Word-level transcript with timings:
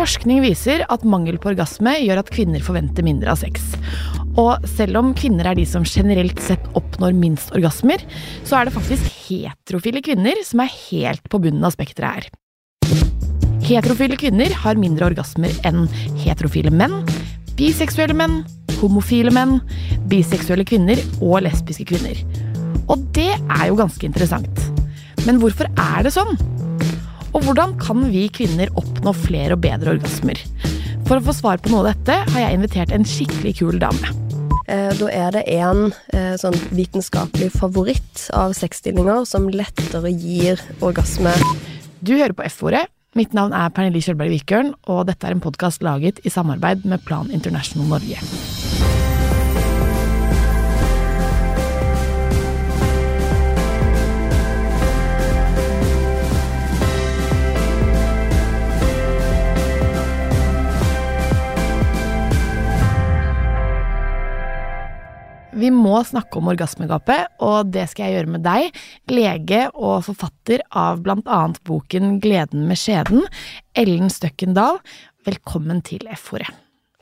Forskning 0.00 0.38
viser 0.40 0.80
at 0.88 1.02
mangel 1.04 1.36
på 1.36 1.50
orgasme 1.50 1.92
gjør 2.00 2.22
at 2.22 2.30
kvinner 2.32 2.62
forventer 2.64 3.04
mindre 3.04 3.34
av 3.34 3.36
sex. 3.42 3.66
Og 4.40 4.62
selv 4.72 4.96
om 4.96 5.10
kvinner 5.12 5.50
er 5.50 5.58
de 5.58 5.66
som 5.68 5.84
generelt 5.84 6.38
sett 6.40 6.62
oppnår 6.78 7.12
minst 7.12 7.50
orgasmer, 7.52 8.00
så 8.48 8.56
er 8.56 8.64
det 8.64 8.72
faktisk 8.72 9.10
heterofile 9.26 10.00
kvinner 10.00 10.40
som 10.46 10.62
er 10.64 10.72
helt 10.72 11.26
på 11.28 11.42
bunnen 11.44 11.66
av 11.68 11.74
spekteret 11.74 12.16
her. 12.16 12.30
Heterofile 13.66 14.16
kvinner 14.16 14.54
har 14.62 14.80
mindre 14.80 15.10
orgasmer 15.10 15.52
enn 15.68 15.84
heterofile 16.22 16.72
menn, 16.72 17.02
biseksuelle 17.60 18.16
menn, 18.16 18.40
homofile 18.80 19.34
menn, 19.36 19.58
biseksuelle 20.08 20.64
kvinner 20.64 21.04
og 21.20 21.42
lesbiske 21.44 21.90
kvinner. 21.92 22.24
Og 22.88 23.04
det 23.12 23.34
er 23.36 23.68
jo 23.68 23.76
ganske 23.84 24.08
interessant. 24.08 24.64
Men 25.28 25.44
hvorfor 25.44 25.68
er 25.76 26.08
det 26.08 26.16
sånn? 26.16 26.40
Og 27.30 27.44
hvordan 27.46 27.76
kan 27.78 28.08
vi 28.10 28.24
kvinner 28.34 28.72
oppnå 28.78 29.12
flere 29.14 29.54
og 29.54 29.62
bedre 29.62 29.94
orgasmer? 29.94 30.38
For 31.06 31.18
å 31.18 31.24
få 31.28 31.34
svar 31.34 31.60
på 31.62 31.70
noe 31.72 31.84
av 31.84 31.92
dette 31.92 32.16
har 32.32 32.42
jeg 32.44 32.58
invitert 32.58 32.94
en 32.94 33.06
skikkelig 33.06 33.54
kul 33.60 33.78
dame. 33.82 34.14
Eh, 34.70 34.90
da 34.98 35.10
er 35.10 35.34
det 35.34 35.44
en 35.56 35.88
eh, 36.14 36.34
sånn 36.38 36.58
vitenskapelig 36.74 37.50
favoritt 37.54 38.26
av 38.36 38.54
sexstillinger 38.58 39.24
som 39.26 39.48
lettere 39.50 40.12
gir 40.14 40.62
orgasme. 40.82 41.34
Du 42.02 42.16
hører 42.16 42.34
på 42.34 42.46
F-ordet. 42.50 42.86
Mitt 43.18 43.34
navn 43.34 43.54
er 43.56 43.72
Pernille 43.74 44.02
Kjølberg 44.02 44.30
Vikørn, 44.30 44.74
og 44.86 45.08
dette 45.08 45.26
er 45.26 45.34
en 45.34 45.42
podkast 45.42 45.82
laget 45.82 46.22
i 46.22 46.30
samarbeid 46.30 46.86
med 46.86 47.02
Plan 47.06 47.30
International 47.34 47.90
Norge. 47.90 48.22
Vi 65.60 65.68
må 65.74 65.98
snakke 66.06 66.38
om 66.40 66.48
orgasmegapet, 66.48 67.34
og 67.44 67.72
det 67.74 67.84
skal 67.90 68.06
jeg 68.06 68.20
gjøre 68.20 68.32
med 68.32 68.44
deg, 68.46 68.78
lege 69.12 69.66
og 69.74 70.06
forfatter 70.06 70.62
av 70.72 71.02
blant 71.04 71.28
annet 71.28 71.58
boken 71.68 72.14
Gleden 72.22 72.64
med 72.70 72.80
skjeden, 72.80 73.26
Ellen 73.76 74.08
Støkkendal. 74.12 74.78
Velkommen 75.28 75.82
til 75.84 76.06
F-ordet. 76.14 76.48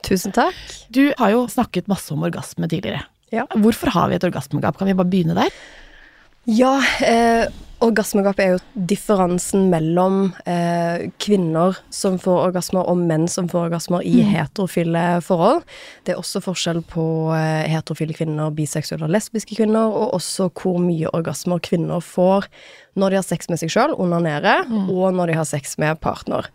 Tusen 0.03 0.35
takk. 0.35 0.57
Du 0.91 1.05
har 1.21 1.31
jo 1.35 1.45
snakket 1.51 1.87
masse 1.91 2.11
om 2.15 2.25
orgasme 2.27 2.67
tidligere. 2.67 3.05
Ja. 3.31 3.45
Hvorfor 3.55 3.93
har 3.95 4.09
vi 4.09 4.17
et 4.17 4.27
orgasmegap? 4.27 4.79
Kan 4.79 4.89
vi 4.89 4.97
bare 4.97 5.11
begynne 5.11 5.37
der? 5.37 5.55
Ja, 6.49 6.75
eh, 7.05 7.47
orgasmegap 7.83 8.39
er 8.41 8.53
jo 8.53 8.59
differansen 8.89 9.69
mellom 9.71 10.33
eh, 10.49 11.09
kvinner 11.21 11.77
som 11.93 12.17
får 12.21 12.49
orgasmer, 12.49 12.85
og 12.85 12.99
menn 12.99 13.27
som 13.31 13.49
får 13.51 13.69
orgasmer 13.69 14.05
i 14.07 14.21
heterofile 14.27 15.05
forhold. 15.25 15.63
Det 16.05 16.13
er 16.13 16.21
også 16.21 16.43
forskjell 16.43 16.81
på 16.91 17.05
eh, 17.35 17.67
heterofile 17.71 18.15
kvinner, 18.17 18.53
biseksuelle 18.55 19.07
og 19.07 19.13
lesbiske 19.15 19.57
kvinner, 19.59 19.91
og 19.91 20.15
også 20.19 20.49
hvor 20.53 20.79
mye 20.83 21.11
orgasmer 21.15 21.61
kvinner 21.63 22.03
får 22.03 22.49
når 22.99 23.13
de 23.13 23.19
har 23.21 23.27
sex 23.27 23.51
med 23.51 23.61
seg 23.61 23.71
sjøl, 23.71 23.93
onanere, 23.95 24.61
og 24.91 25.13
når 25.15 25.31
de 25.31 25.37
har 25.39 25.47
sex 25.47 25.77
med 25.79 26.01
partner. 26.03 26.49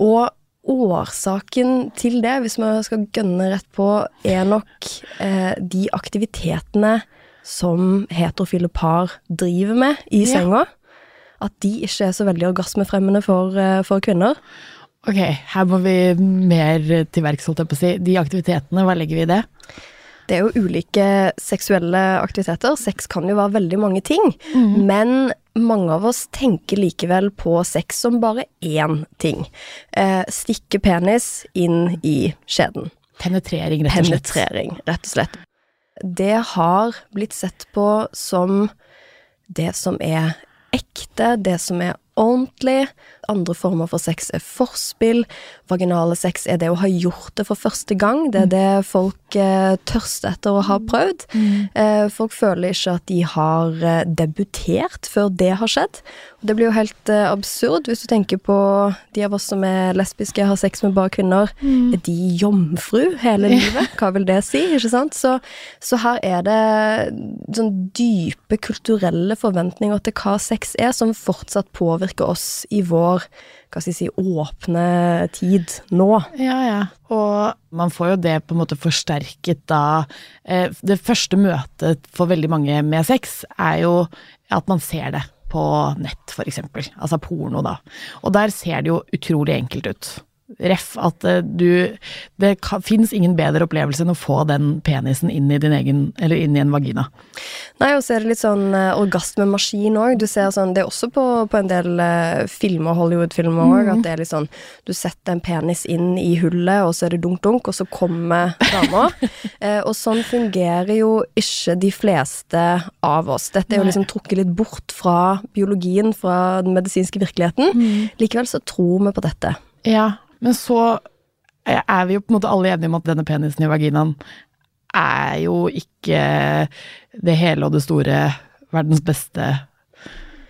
Og 0.00 0.28
Årsaken 0.70 1.88
til 1.96 2.18
det, 2.20 2.34
hvis 2.44 2.58
vi 2.60 2.68
skal 2.84 3.06
gønne 3.16 3.46
rett 3.54 3.66
på, 3.72 3.86
er 4.28 4.44
nok 4.44 4.90
eh, 5.24 5.54
de 5.56 5.86
aktivitetene 5.96 6.98
som 7.46 8.06
heterofile 8.10 8.68
par 8.72 9.10
driver 9.30 9.74
med 9.74 9.96
i 10.10 10.24
Ja. 10.24 10.40
senga. 10.40 10.64
At 11.40 11.52
de 11.60 11.80
ikke 11.86 12.08
er 12.08 12.12
så 12.12 12.26
veldig 12.28 12.52
orgasmefremmende 12.54 13.22
for, 13.24 13.56
eh, 13.56 13.82
for 13.82 14.00
kvinner. 14.00 14.36
Ok, 15.08 15.16
her 15.16 15.64
må 15.64 15.78
vi 15.82 16.14
mer 16.20 16.78
til 17.10 17.22
verks, 17.24 17.46
holdt 17.46 17.58
jeg 17.62 17.68
på 17.68 17.76
å 17.76 17.78
si. 17.78 17.98
De 17.98 18.16
aktivitetene, 18.20 18.84
hva 18.84 18.94
legger 18.94 19.16
vi 19.16 19.22
i 19.22 19.30
det? 19.30 19.44
Det 20.28 20.36
er 20.36 20.44
jo 20.44 20.62
ulike 20.68 21.32
seksuelle 21.40 22.20
aktiviteter. 22.22 22.76
Sex 22.78 23.08
kan 23.10 23.26
jo 23.26 23.34
være 23.34 23.54
veldig 23.56 23.78
mange 23.80 24.02
ting. 24.04 24.34
Men 24.54 25.32
mange 25.56 25.90
av 25.90 26.04
oss 26.04 26.28
tenker 26.30 26.76
likevel 26.76 27.30
på 27.34 27.64
sex 27.66 27.96
som 28.04 28.20
bare 28.20 28.44
én 28.62 29.06
ting. 29.18 29.46
Eh, 29.96 30.22
stikke 30.28 30.78
penis 30.80 31.46
inn 31.54 31.98
i 32.04 32.34
skjeden. 32.46 32.90
Penetrering, 33.18 33.82
rett 33.88 33.98
og 33.98 34.06
slett. 34.06 34.30
Penetrering, 34.34 34.76
rett 34.86 35.08
og 35.08 35.10
slett. 35.16 35.40
Det 36.00 36.38
har 36.54 36.96
blitt 37.12 37.32
sett 37.36 37.66
på 37.74 38.08
som 38.12 38.68
det 39.46 39.72
som 39.76 39.98
er 40.00 40.36
ekte, 40.72 41.34
det 41.36 41.58
som 41.60 41.82
er 41.82 41.98
ordentlig. 42.20 42.84
Andre 43.30 43.54
former 43.54 43.88
for 43.90 44.02
sex 44.02 44.30
er 44.34 44.42
forspill. 44.42 45.24
Vaginale 45.70 46.16
sex 46.18 46.46
er 46.50 46.58
det 46.60 46.70
å 46.72 46.78
ha 46.80 46.88
gjort 46.90 47.34
det 47.38 47.46
for 47.48 47.58
første 47.58 47.96
gang. 47.98 48.28
Det 48.34 48.44
er 48.46 48.50
det 48.52 48.86
folk 48.88 49.38
eh, 49.38 49.76
tørster 49.88 50.34
etter 50.34 50.56
å 50.56 50.64
ha 50.66 50.80
prøvd. 50.90 51.26
Eh, 51.78 52.06
folk 52.12 52.34
føler 52.34 52.74
ikke 52.74 52.96
at 52.98 53.06
de 53.10 53.20
har 53.36 53.86
eh, 53.86 54.02
debutert 54.06 55.08
før 55.10 55.30
det 55.30 55.52
har 55.60 55.70
skjedd. 55.70 56.02
Og 56.40 56.48
det 56.48 56.56
blir 56.56 56.68
jo 56.68 56.76
helt 56.76 57.12
eh, 57.12 57.28
absurd 57.30 57.90
hvis 57.90 58.04
du 58.04 58.10
tenker 58.12 58.40
på 58.42 58.58
de 59.16 59.24
av 59.26 59.36
oss 59.36 59.48
som 59.52 59.64
er 59.66 59.96
lesbiske, 59.98 60.44
har 60.46 60.58
sex 60.60 60.84
med 60.84 60.96
bare 60.98 61.12
kvinner. 61.14 61.54
Er 61.62 62.00
de 62.06 62.16
jomfru 62.40 63.16
hele 63.22 63.52
livet? 63.54 63.94
Hva 64.00 64.12
vil 64.16 64.26
det 64.28 64.40
si? 64.48 64.62
Ikke 64.76 64.92
sant? 64.92 65.16
Så, 65.16 65.36
så 65.84 66.00
her 66.02 66.20
er 66.26 66.44
det 66.46 66.60
sånn 67.56 67.72
dype 67.96 68.58
kulturelle 68.62 69.36
forventninger 69.38 70.02
til 70.04 70.16
hva 70.20 70.36
sex 70.42 70.74
er, 70.80 70.92
som 70.96 71.14
fortsatt 71.16 71.70
påvirker 71.76 72.09
oss 72.18 72.66
i 72.74 72.82
vår 72.82 73.22
hva 73.70 73.78
skal 73.78 73.92
jeg 73.92 73.98
si, 74.00 74.08
åpne 74.18 74.84
tid 75.30 75.76
nå. 75.94 76.08
Ja, 76.40 76.56
ja. 76.66 76.80
Og 77.14 77.76
man 77.78 77.92
får 77.94 78.14
jo 78.14 78.22
det 78.26 78.36
på 78.42 78.56
en 78.56 78.62
måte 78.64 78.78
forsterket 78.78 79.62
da 79.70 80.08
eh, 80.42 80.74
Det 80.82 80.98
første 80.98 81.38
møtet 81.38 82.08
for 82.10 82.30
veldig 82.30 82.50
mange 82.50 82.80
med 82.86 83.06
sex 83.06 83.44
er 83.54 83.84
jo 83.84 83.94
at 84.50 84.66
man 84.70 84.82
ser 84.82 85.14
det 85.14 85.22
på 85.50 85.62
nett, 85.98 86.34
eksempel. 86.42 86.86
Altså 86.98 87.18
porno, 87.22 87.62
da. 87.66 87.76
Og 88.22 88.34
der 88.34 88.50
ser 88.54 88.82
det 88.82 88.90
jo 88.90 89.00
utrolig 89.14 89.56
enkelt 89.56 89.86
ut. 89.90 90.10
Ref 90.58 90.96
at 90.98 91.24
eh, 91.24 91.42
du 91.44 91.94
Det 92.40 92.56
fins 92.82 93.12
ingen 93.14 93.36
bedre 93.38 93.68
opplevelse 93.68 94.02
enn 94.02 94.10
å 94.10 94.18
få 94.18 94.42
den 94.48 94.80
penisen 94.86 95.30
inn 95.30 95.50
i 95.52 95.60
din 95.62 95.74
egen 95.76 96.00
Eller 96.18 96.40
inn 96.42 96.56
i 96.56 96.62
en 96.62 96.72
vagina. 96.74 97.06
Nei, 97.80 97.92
og 97.94 98.02
så 98.04 98.16
er 98.16 98.24
det 98.24 98.32
litt 98.32 98.42
sånn 98.42 98.74
uh, 98.74 98.98
orgasmemaskin 98.98 99.98
òg. 100.00 100.18
Du 100.20 100.26
ser 100.28 100.50
sånn 100.54 100.74
Det 100.74 100.82
er 100.82 100.90
også 100.90 101.10
på, 101.14 101.24
på 101.50 101.60
en 101.60 101.70
del 101.70 102.02
eh, 102.02 102.42
filmer, 102.50 102.96
Hollywood-filmer 102.98 103.76
òg, 103.78 103.92
at 103.94 104.02
det 104.04 104.12
er 104.12 104.22
litt 104.24 104.32
sånn 104.32 104.48
Du 104.88 104.92
setter 104.96 105.36
en 105.36 105.44
penis 105.44 105.86
inn 105.88 106.18
i 106.20 106.34
hullet, 106.40 106.82
og 106.86 106.94
så 106.96 107.06
er 107.06 107.14
det 107.14 107.22
dunk-dunk, 107.24 107.70
og 107.70 107.76
så 107.76 107.86
kommer 107.90 108.56
dama. 108.70 109.08
Eh, 109.60 109.80
og 109.84 109.92
sånn 109.96 110.22
fungerer 110.24 110.94
jo 110.96 111.10
ikke 111.38 111.74
de 111.80 111.90
fleste 111.92 112.62
av 113.04 113.28
oss. 113.32 113.50
Dette 113.52 113.74
er 113.74 113.80
jo 113.80 113.84
Nei. 113.84 113.90
liksom 113.90 114.06
trukket 114.08 114.38
litt 114.38 114.52
bort 114.56 114.94
fra 114.94 115.40
biologien, 115.56 116.14
fra 116.16 116.62
den 116.64 116.76
medisinske 116.76 117.20
virkeligheten. 117.20 117.74
Likevel 118.20 118.48
så 118.48 118.62
tror 118.64 119.04
vi 119.04 119.12
på 119.16 119.24
dette. 119.26 119.52
Ja, 119.88 120.06
men 120.40 120.56
så 120.56 120.98
er 121.70 122.06
vi 122.08 122.16
jo 122.16 122.22
på 122.24 122.32
en 122.32 122.38
måte 122.38 122.50
alle 122.50 122.72
enige 122.72 122.90
om 122.90 122.98
at 122.98 123.08
denne 123.10 123.26
penisen 123.28 123.64
i 123.64 123.70
vaginaen 123.70 124.14
er 124.96 125.36
jo 125.44 125.68
ikke 125.68 126.22
det 127.22 127.36
hele 127.38 127.66
og 127.66 127.76
det 127.76 127.82
store, 127.84 128.22
verdens 128.74 129.02
beste 129.06 129.52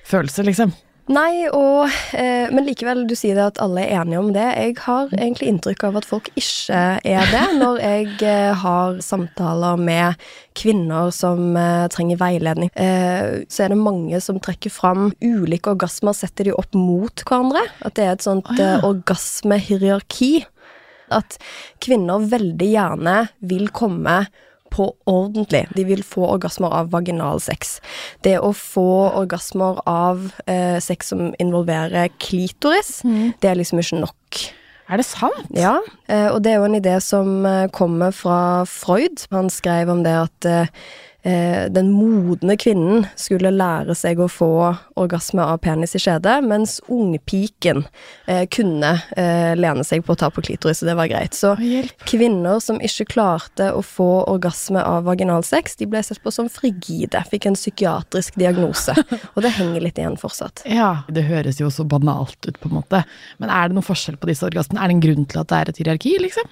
følelse, 0.08 0.44
liksom. 0.46 0.72
Nei, 1.10 1.48
og, 1.50 1.90
eh, 2.14 2.46
men 2.54 2.66
likevel, 2.68 3.02
du 3.10 3.16
sier 3.18 3.34
det 3.34 3.46
at 3.48 3.60
alle 3.64 3.82
er 3.82 3.98
enige 3.98 4.20
om 4.20 4.28
det. 4.34 4.44
Jeg 4.54 4.76
har 4.84 5.08
egentlig 5.16 5.48
inntrykk 5.50 5.88
av 5.88 5.96
at 5.98 6.06
folk 6.06 6.28
ikke 6.38 6.82
er 7.02 7.32
det, 7.32 7.42
når 7.58 7.80
jeg 7.82 8.12
eh, 8.30 8.52
har 8.62 9.00
samtaler 9.02 9.80
med 9.80 10.22
kvinner 10.58 11.10
som 11.14 11.56
eh, 11.58 11.88
trenger 11.90 12.20
veiledning. 12.20 12.70
Eh, 12.78 13.42
så 13.50 13.64
er 13.64 13.74
det 13.74 13.80
mange 13.80 14.20
som 14.22 14.38
trekker 14.38 14.70
fram 14.70 15.10
ulike 15.18 15.72
orgasmer, 15.74 16.14
setter 16.14 16.46
de 16.46 16.54
opp 16.54 16.78
mot 16.78 17.24
hverandre. 17.26 17.64
At 17.82 17.98
det 17.98 18.06
er 18.06 18.14
et 18.14 18.26
sånt 18.28 18.46
oh, 18.46 18.60
ja. 18.60 18.76
eh, 18.76 18.86
orgasmehierarki. 18.86 20.32
At 21.10 21.40
kvinner 21.82 22.22
veldig 22.30 22.70
gjerne 22.70 23.16
vil 23.50 23.66
komme 23.74 24.20
på 24.70 24.88
ordentlig. 25.10 25.66
De 25.76 25.84
vil 25.88 26.04
få 26.06 26.26
orgasmer 26.30 26.72
av 26.80 26.92
vaginal 26.94 27.42
sex. 27.42 27.78
Det 28.24 28.38
å 28.38 28.52
få 28.56 29.10
orgasmer 29.22 29.82
av 29.90 30.30
eh, 30.46 30.78
sex 30.82 31.12
som 31.12 31.30
involverer 31.42 32.12
klitoris, 32.22 33.00
det 33.04 33.50
er 33.50 33.60
liksom 33.60 33.82
ikke 33.82 34.02
nok. 34.04 34.40
Er 34.90 34.98
det 34.98 35.06
sant? 35.06 35.46
Ja, 35.54 35.76
eh, 36.10 36.28
og 36.32 36.42
det 36.42 36.50
er 36.52 36.58
jo 36.58 36.66
en 36.66 36.80
idé 36.80 36.96
som 37.04 37.44
eh, 37.46 37.68
kommer 37.70 38.10
fra 38.10 38.64
Freud. 38.66 39.22
Han 39.30 39.50
skrev 39.50 39.92
om 39.92 40.02
det 40.02 40.16
at 40.18 40.48
eh, 40.50 40.72
den 41.22 41.90
modne 41.92 42.56
kvinnen 42.56 43.04
skulle 43.18 43.52
lære 43.52 43.94
seg 43.98 44.20
å 44.22 44.28
få 44.30 44.50
orgasme 45.00 45.44
av 45.44 45.58
penis 45.64 45.94
i 45.96 46.00
skjede, 46.00 46.36
mens 46.46 46.78
ungpiken 46.88 47.84
eh, 48.26 48.46
kunne 48.52 48.92
eh, 49.16 49.52
lene 49.58 49.84
seg 49.86 50.04
på 50.06 50.14
å 50.14 50.20
ta 50.20 50.30
på 50.32 50.44
klitoris, 50.44 50.82
og 50.82 50.90
det 50.90 50.96
var 50.98 51.10
greit. 51.10 51.36
Så 51.36 51.54
kvinner 52.08 52.60
som 52.64 52.80
ikke 52.84 53.08
klarte 53.14 53.70
å 53.76 53.82
få 53.84 54.08
orgasme 54.30 54.82
av 54.84 55.06
vaginalsex, 55.08 55.78
de 55.80 55.88
ble 55.90 56.02
sett 56.06 56.22
på 56.22 56.32
som 56.34 56.50
frigide, 56.52 57.22
fikk 57.30 57.50
en 57.50 57.58
psykiatrisk 57.58 58.38
diagnose, 58.40 58.96
og 59.34 59.44
det 59.44 59.54
henger 59.58 59.86
litt 59.86 60.00
igjen 60.00 60.18
fortsatt. 60.20 60.64
Ja, 60.68 61.02
det 61.08 61.26
høres 61.28 61.60
jo 61.62 61.70
så 61.72 61.86
banalt 61.88 62.38
ut, 62.46 62.58
på 62.60 62.70
en 62.70 62.78
måte. 62.80 63.04
Men 63.42 63.52
er 63.52 63.68
det 63.68 63.78
noen 63.78 63.86
forskjell 63.86 64.18
på 64.20 64.30
disse 64.30 64.46
orgasmene? 64.48 64.82
Er 64.82 64.90
det 64.90 64.98
en 64.98 65.06
grunn 65.06 65.30
til 65.30 65.42
at 65.42 65.52
det 65.52 65.60
er 65.60 65.72
et 65.72 65.80
hierarki, 65.82 66.16
liksom? 66.22 66.50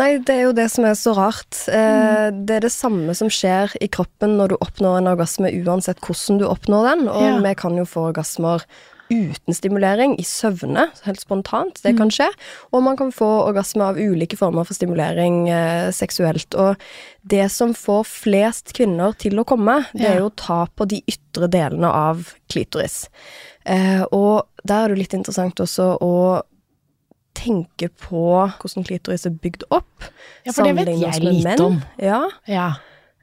Nei, 0.00 0.16
det 0.24 0.32
er 0.38 0.46
jo 0.46 0.54
det 0.56 0.68
som 0.72 0.86
er 0.88 0.94
så 0.96 1.12
rart. 1.18 1.58
Eh, 1.68 2.30
det 2.32 2.54
er 2.56 2.64
det 2.64 2.72
samme 2.72 3.12
som 3.14 3.28
skjer 3.32 3.74
i 3.84 3.90
kroppen 3.92 4.38
når 4.38 4.54
du 4.54 4.56
oppnår 4.64 5.02
en 5.02 5.10
orgasme, 5.12 5.50
uansett 5.62 6.00
hvordan 6.00 6.40
du 6.40 6.46
oppnår 6.48 6.88
den. 6.88 7.08
Og 7.12 7.22
Ja. 7.22 7.38
vi 7.44 7.54
kan 7.54 7.76
jo 7.76 7.84
få 7.84 8.08
orgasmer 8.12 8.64
uten 9.12 9.52
stimulering, 9.52 10.14
i 10.18 10.22
søvne, 10.24 10.86
helt 11.04 11.20
spontant. 11.20 11.82
Det 11.82 11.94
kan 11.98 12.08
skje. 12.08 12.30
Og 12.72 12.82
man 12.82 12.96
kan 12.96 13.10
få 13.12 13.26
orgasme 13.46 13.82
av 13.84 13.96
ulike 14.00 14.38
former 14.38 14.64
for 14.64 14.72
stimulering 14.72 15.50
eh, 15.50 15.90
seksuelt. 15.92 16.54
Og 16.54 16.76
det 17.28 17.50
som 17.52 17.74
får 17.74 18.06
flest 18.08 18.72
kvinner 18.72 19.12
til 19.18 19.36
å 19.38 19.44
komme, 19.44 19.84
det 19.92 20.08
er 20.08 20.18
jo 20.20 20.30
ta 20.30 20.66
på 20.74 20.88
de 20.88 21.02
ytre 21.06 21.50
delene 21.52 21.90
av 21.92 22.32
klitoris. 22.48 23.08
Eh, 23.66 24.00
og 24.10 24.46
der 24.64 24.86
er 24.86 24.88
det 24.94 24.98
litt 24.98 25.14
interessant 25.14 25.60
også 25.60 25.98
å 26.00 26.40
tenke 27.34 27.88
på 27.88 28.22
hvordan 28.60 28.84
klitoris 28.86 29.26
er 29.26 29.34
bygd 29.42 29.64
opp. 29.70 30.08
Ja, 30.46 30.52
for 30.52 30.64
det 30.68 30.76
vet 30.76 30.88
jeg 31.00 31.22
med 31.24 31.44
menn. 31.44 31.60
om. 31.60 31.82
Ja, 31.98 32.24
Ja. 32.48 32.70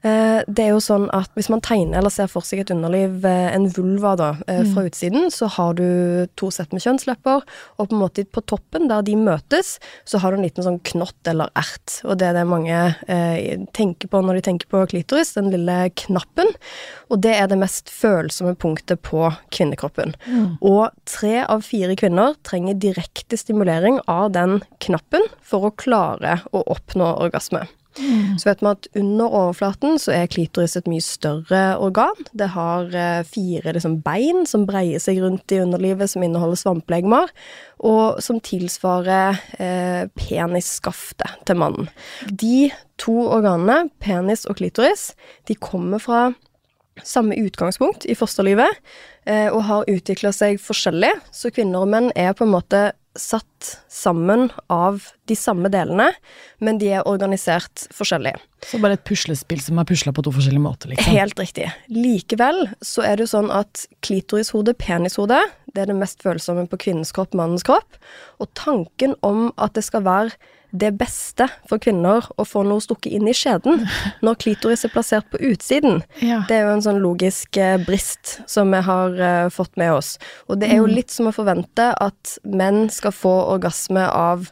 Eh, 0.03 0.41
det 0.47 0.63
er 0.65 0.69
jo 0.73 0.79
sånn 0.83 1.07
at 1.15 1.29
hvis 1.35 1.49
man 1.51 1.61
tegner 1.61 1.99
eller 1.99 2.09
ser 2.13 2.27
for 2.31 2.45
seg 2.45 2.59
et 2.63 2.71
underliv, 2.73 3.23
eh, 3.25 3.53
en 3.55 3.67
vulva 3.69 4.15
da, 4.17 4.29
eh, 4.47 4.61
Mm. 4.63 4.73
fra 4.73 4.83
utsiden, 4.89 5.29
så 5.31 5.47
har 5.49 5.73
du 5.75 6.27
to 6.35 6.49
sett 6.51 6.71
med 6.73 6.81
kjønnslepper, 6.81 7.41
og 7.79 7.89
på 7.89 7.93
en 7.95 8.01
måte 8.01 8.25
på 8.25 8.41
toppen, 8.45 8.87
der 8.87 9.01
de 9.01 9.15
møtes, 9.15 9.79
så 10.05 10.19
har 10.19 10.31
du 10.31 10.37
en 10.37 10.43
liten 10.43 10.63
sånn 10.63 10.79
knott 10.83 11.25
eller 11.25 11.49
ert. 11.55 12.01
Og 12.05 12.17
det 12.17 12.27
er 12.27 12.33
det 12.33 12.47
mange 12.47 12.95
eh, 13.07 13.57
tenker 13.73 14.07
på 14.07 14.21
når 14.23 14.35
de 14.35 14.41
tenker 14.41 14.67
på 14.69 14.85
klitoris, 14.87 15.33
den 15.33 15.51
lille 15.51 15.89
knappen. 15.95 16.47
Og 17.09 17.21
det 17.21 17.35
er 17.35 17.47
det 17.47 17.57
mest 17.57 17.89
følsomme 17.89 18.55
punktet 18.55 19.01
på 19.01 19.33
kvinnekroppen. 19.51 20.13
Og 20.61 20.91
tre 21.05 21.43
av 21.47 21.61
fire 21.63 21.95
kvinner 21.95 22.35
trenger 22.43 22.73
direkte 22.79 23.37
stimulering 23.37 23.99
av 24.07 24.31
den 24.31 24.61
knappen 24.79 25.21
for 25.41 25.69
å 25.69 25.75
klare 25.75 26.41
å 26.53 26.63
oppnå 26.67 27.17
orgasme. 27.19 27.67
Så 27.97 28.45
vet 28.45 28.61
vi 28.61 28.69
at 28.69 28.87
under 28.99 29.33
overflaten 29.39 29.97
så 29.99 30.13
er 30.13 30.29
klitoris 30.31 30.77
et 30.77 30.87
mye 30.89 31.03
større 31.03 31.61
organ. 31.81 32.19
Det 32.37 32.51
har 32.53 32.93
eh, 32.95 33.21
fire 33.27 33.73
liksom, 33.75 33.97
bein 34.05 34.45
som 34.49 34.67
breier 34.69 35.01
seg 35.03 35.19
rundt 35.23 35.51
i 35.51 35.61
underlivet, 35.63 36.11
som 36.11 36.23
inneholder 36.23 36.61
svamplegemer, 36.61 37.33
og 37.81 38.21
som 38.23 38.39
tilsvarer 38.45 39.41
eh, 39.57 40.03
penisskaftet 40.19 41.41
til 41.49 41.59
mannen. 41.59 41.89
De 42.29 42.69
to 43.01 43.17
organene, 43.25 43.89
penis 44.03 44.45
og 44.45 44.59
klitoris, 44.61 45.11
de 45.49 45.57
kommer 45.57 46.03
fra 46.03 46.29
samme 47.03 47.35
utgangspunkt 47.41 48.05
i 48.05 48.15
fosterlivet, 48.17 48.79
eh, 49.25 49.47
og 49.49 49.63
har 49.67 49.91
utvikla 49.91 50.31
seg 50.35 50.61
forskjellig, 50.61 51.15
så 51.31 51.51
kvinner 51.53 51.83
og 51.83 51.91
menn 51.91 52.11
er 52.15 52.35
på 52.37 52.45
en 52.45 52.53
måte 52.53 52.89
satt 53.17 53.69
sammen 53.89 54.49
av 54.69 55.03
de 55.29 55.35
samme 55.37 55.69
delene, 55.73 56.11
men 56.63 56.77
de 56.81 56.91
er 56.99 57.07
organisert 57.09 57.87
forskjellig. 57.95 58.35
Så 58.69 58.79
bare 58.83 58.97
et 58.97 59.05
puslespill 59.07 59.61
som 59.63 59.79
er 59.81 59.87
pusla 59.89 60.13
på 60.15 60.23
to 60.25 60.33
forskjellige 60.35 60.63
måter, 60.63 60.91
liksom. 60.91 61.15
Helt 61.15 61.39
riktig. 61.41 61.69
Likevel 61.89 62.67
så 62.85 63.05
er 63.07 63.17
det 63.17 63.27
jo 63.27 63.33
sånn 63.33 63.51
at 63.55 63.85
klitorishode, 64.05 64.75
penishode, 64.79 65.41
det 65.73 65.83
er 65.83 65.91
det 65.91 65.97
mest 65.99 66.23
følsomme 66.25 66.67
på 66.69 66.79
kvinnens 66.85 67.13
kropp, 67.15 67.35
mannens 67.37 67.65
kropp, 67.67 67.99
og 68.39 68.51
tanken 68.57 69.17
om 69.25 69.49
at 69.57 69.77
det 69.77 69.85
skal 69.87 70.05
være 70.07 70.37
det 70.71 70.91
beste 70.99 71.47
for 71.69 71.81
kvinner 71.81 72.25
å 72.37 72.45
få 72.45 72.61
noe 72.67 72.81
stukket 72.83 73.15
inn 73.17 73.27
i 73.27 73.33
skjeden 73.33 73.85
når 74.25 74.37
klitoris 74.43 74.85
er 74.85 74.93
plassert 74.93 75.29
på 75.31 75.39
utsiden. 75.51 76.03
Ja. 76.21 76.43
Det 76.47 76.57
er 76.59 76.67
jo 76.67 76.73
en 76.77 76.83
sånn 76.85 77.01
logisk 77.03 77.57
eh, 77.57 77.77
brist 77.81 78.39
som 78.49 78.69
vi 78.75 78.81
har 78.85 79.15
uh, 79.17 79.49
fått 79.53 79.73
med 79.81 79.93
oss. 79.95 80.17
Og 80.47 80.59
det 80.61 80.69
er 80.69 80.81
jo 80.83 80.89
litt 80.89 81.09
som 81.13 81.29
å 81.31 81.33
forvente 81.35 81.89
at 81.97 82.35
menn 82.45 82.87
skal 82.93 83.15
få 83.15 83.33
orgasme 83.55 84.05
av 84.05 84.51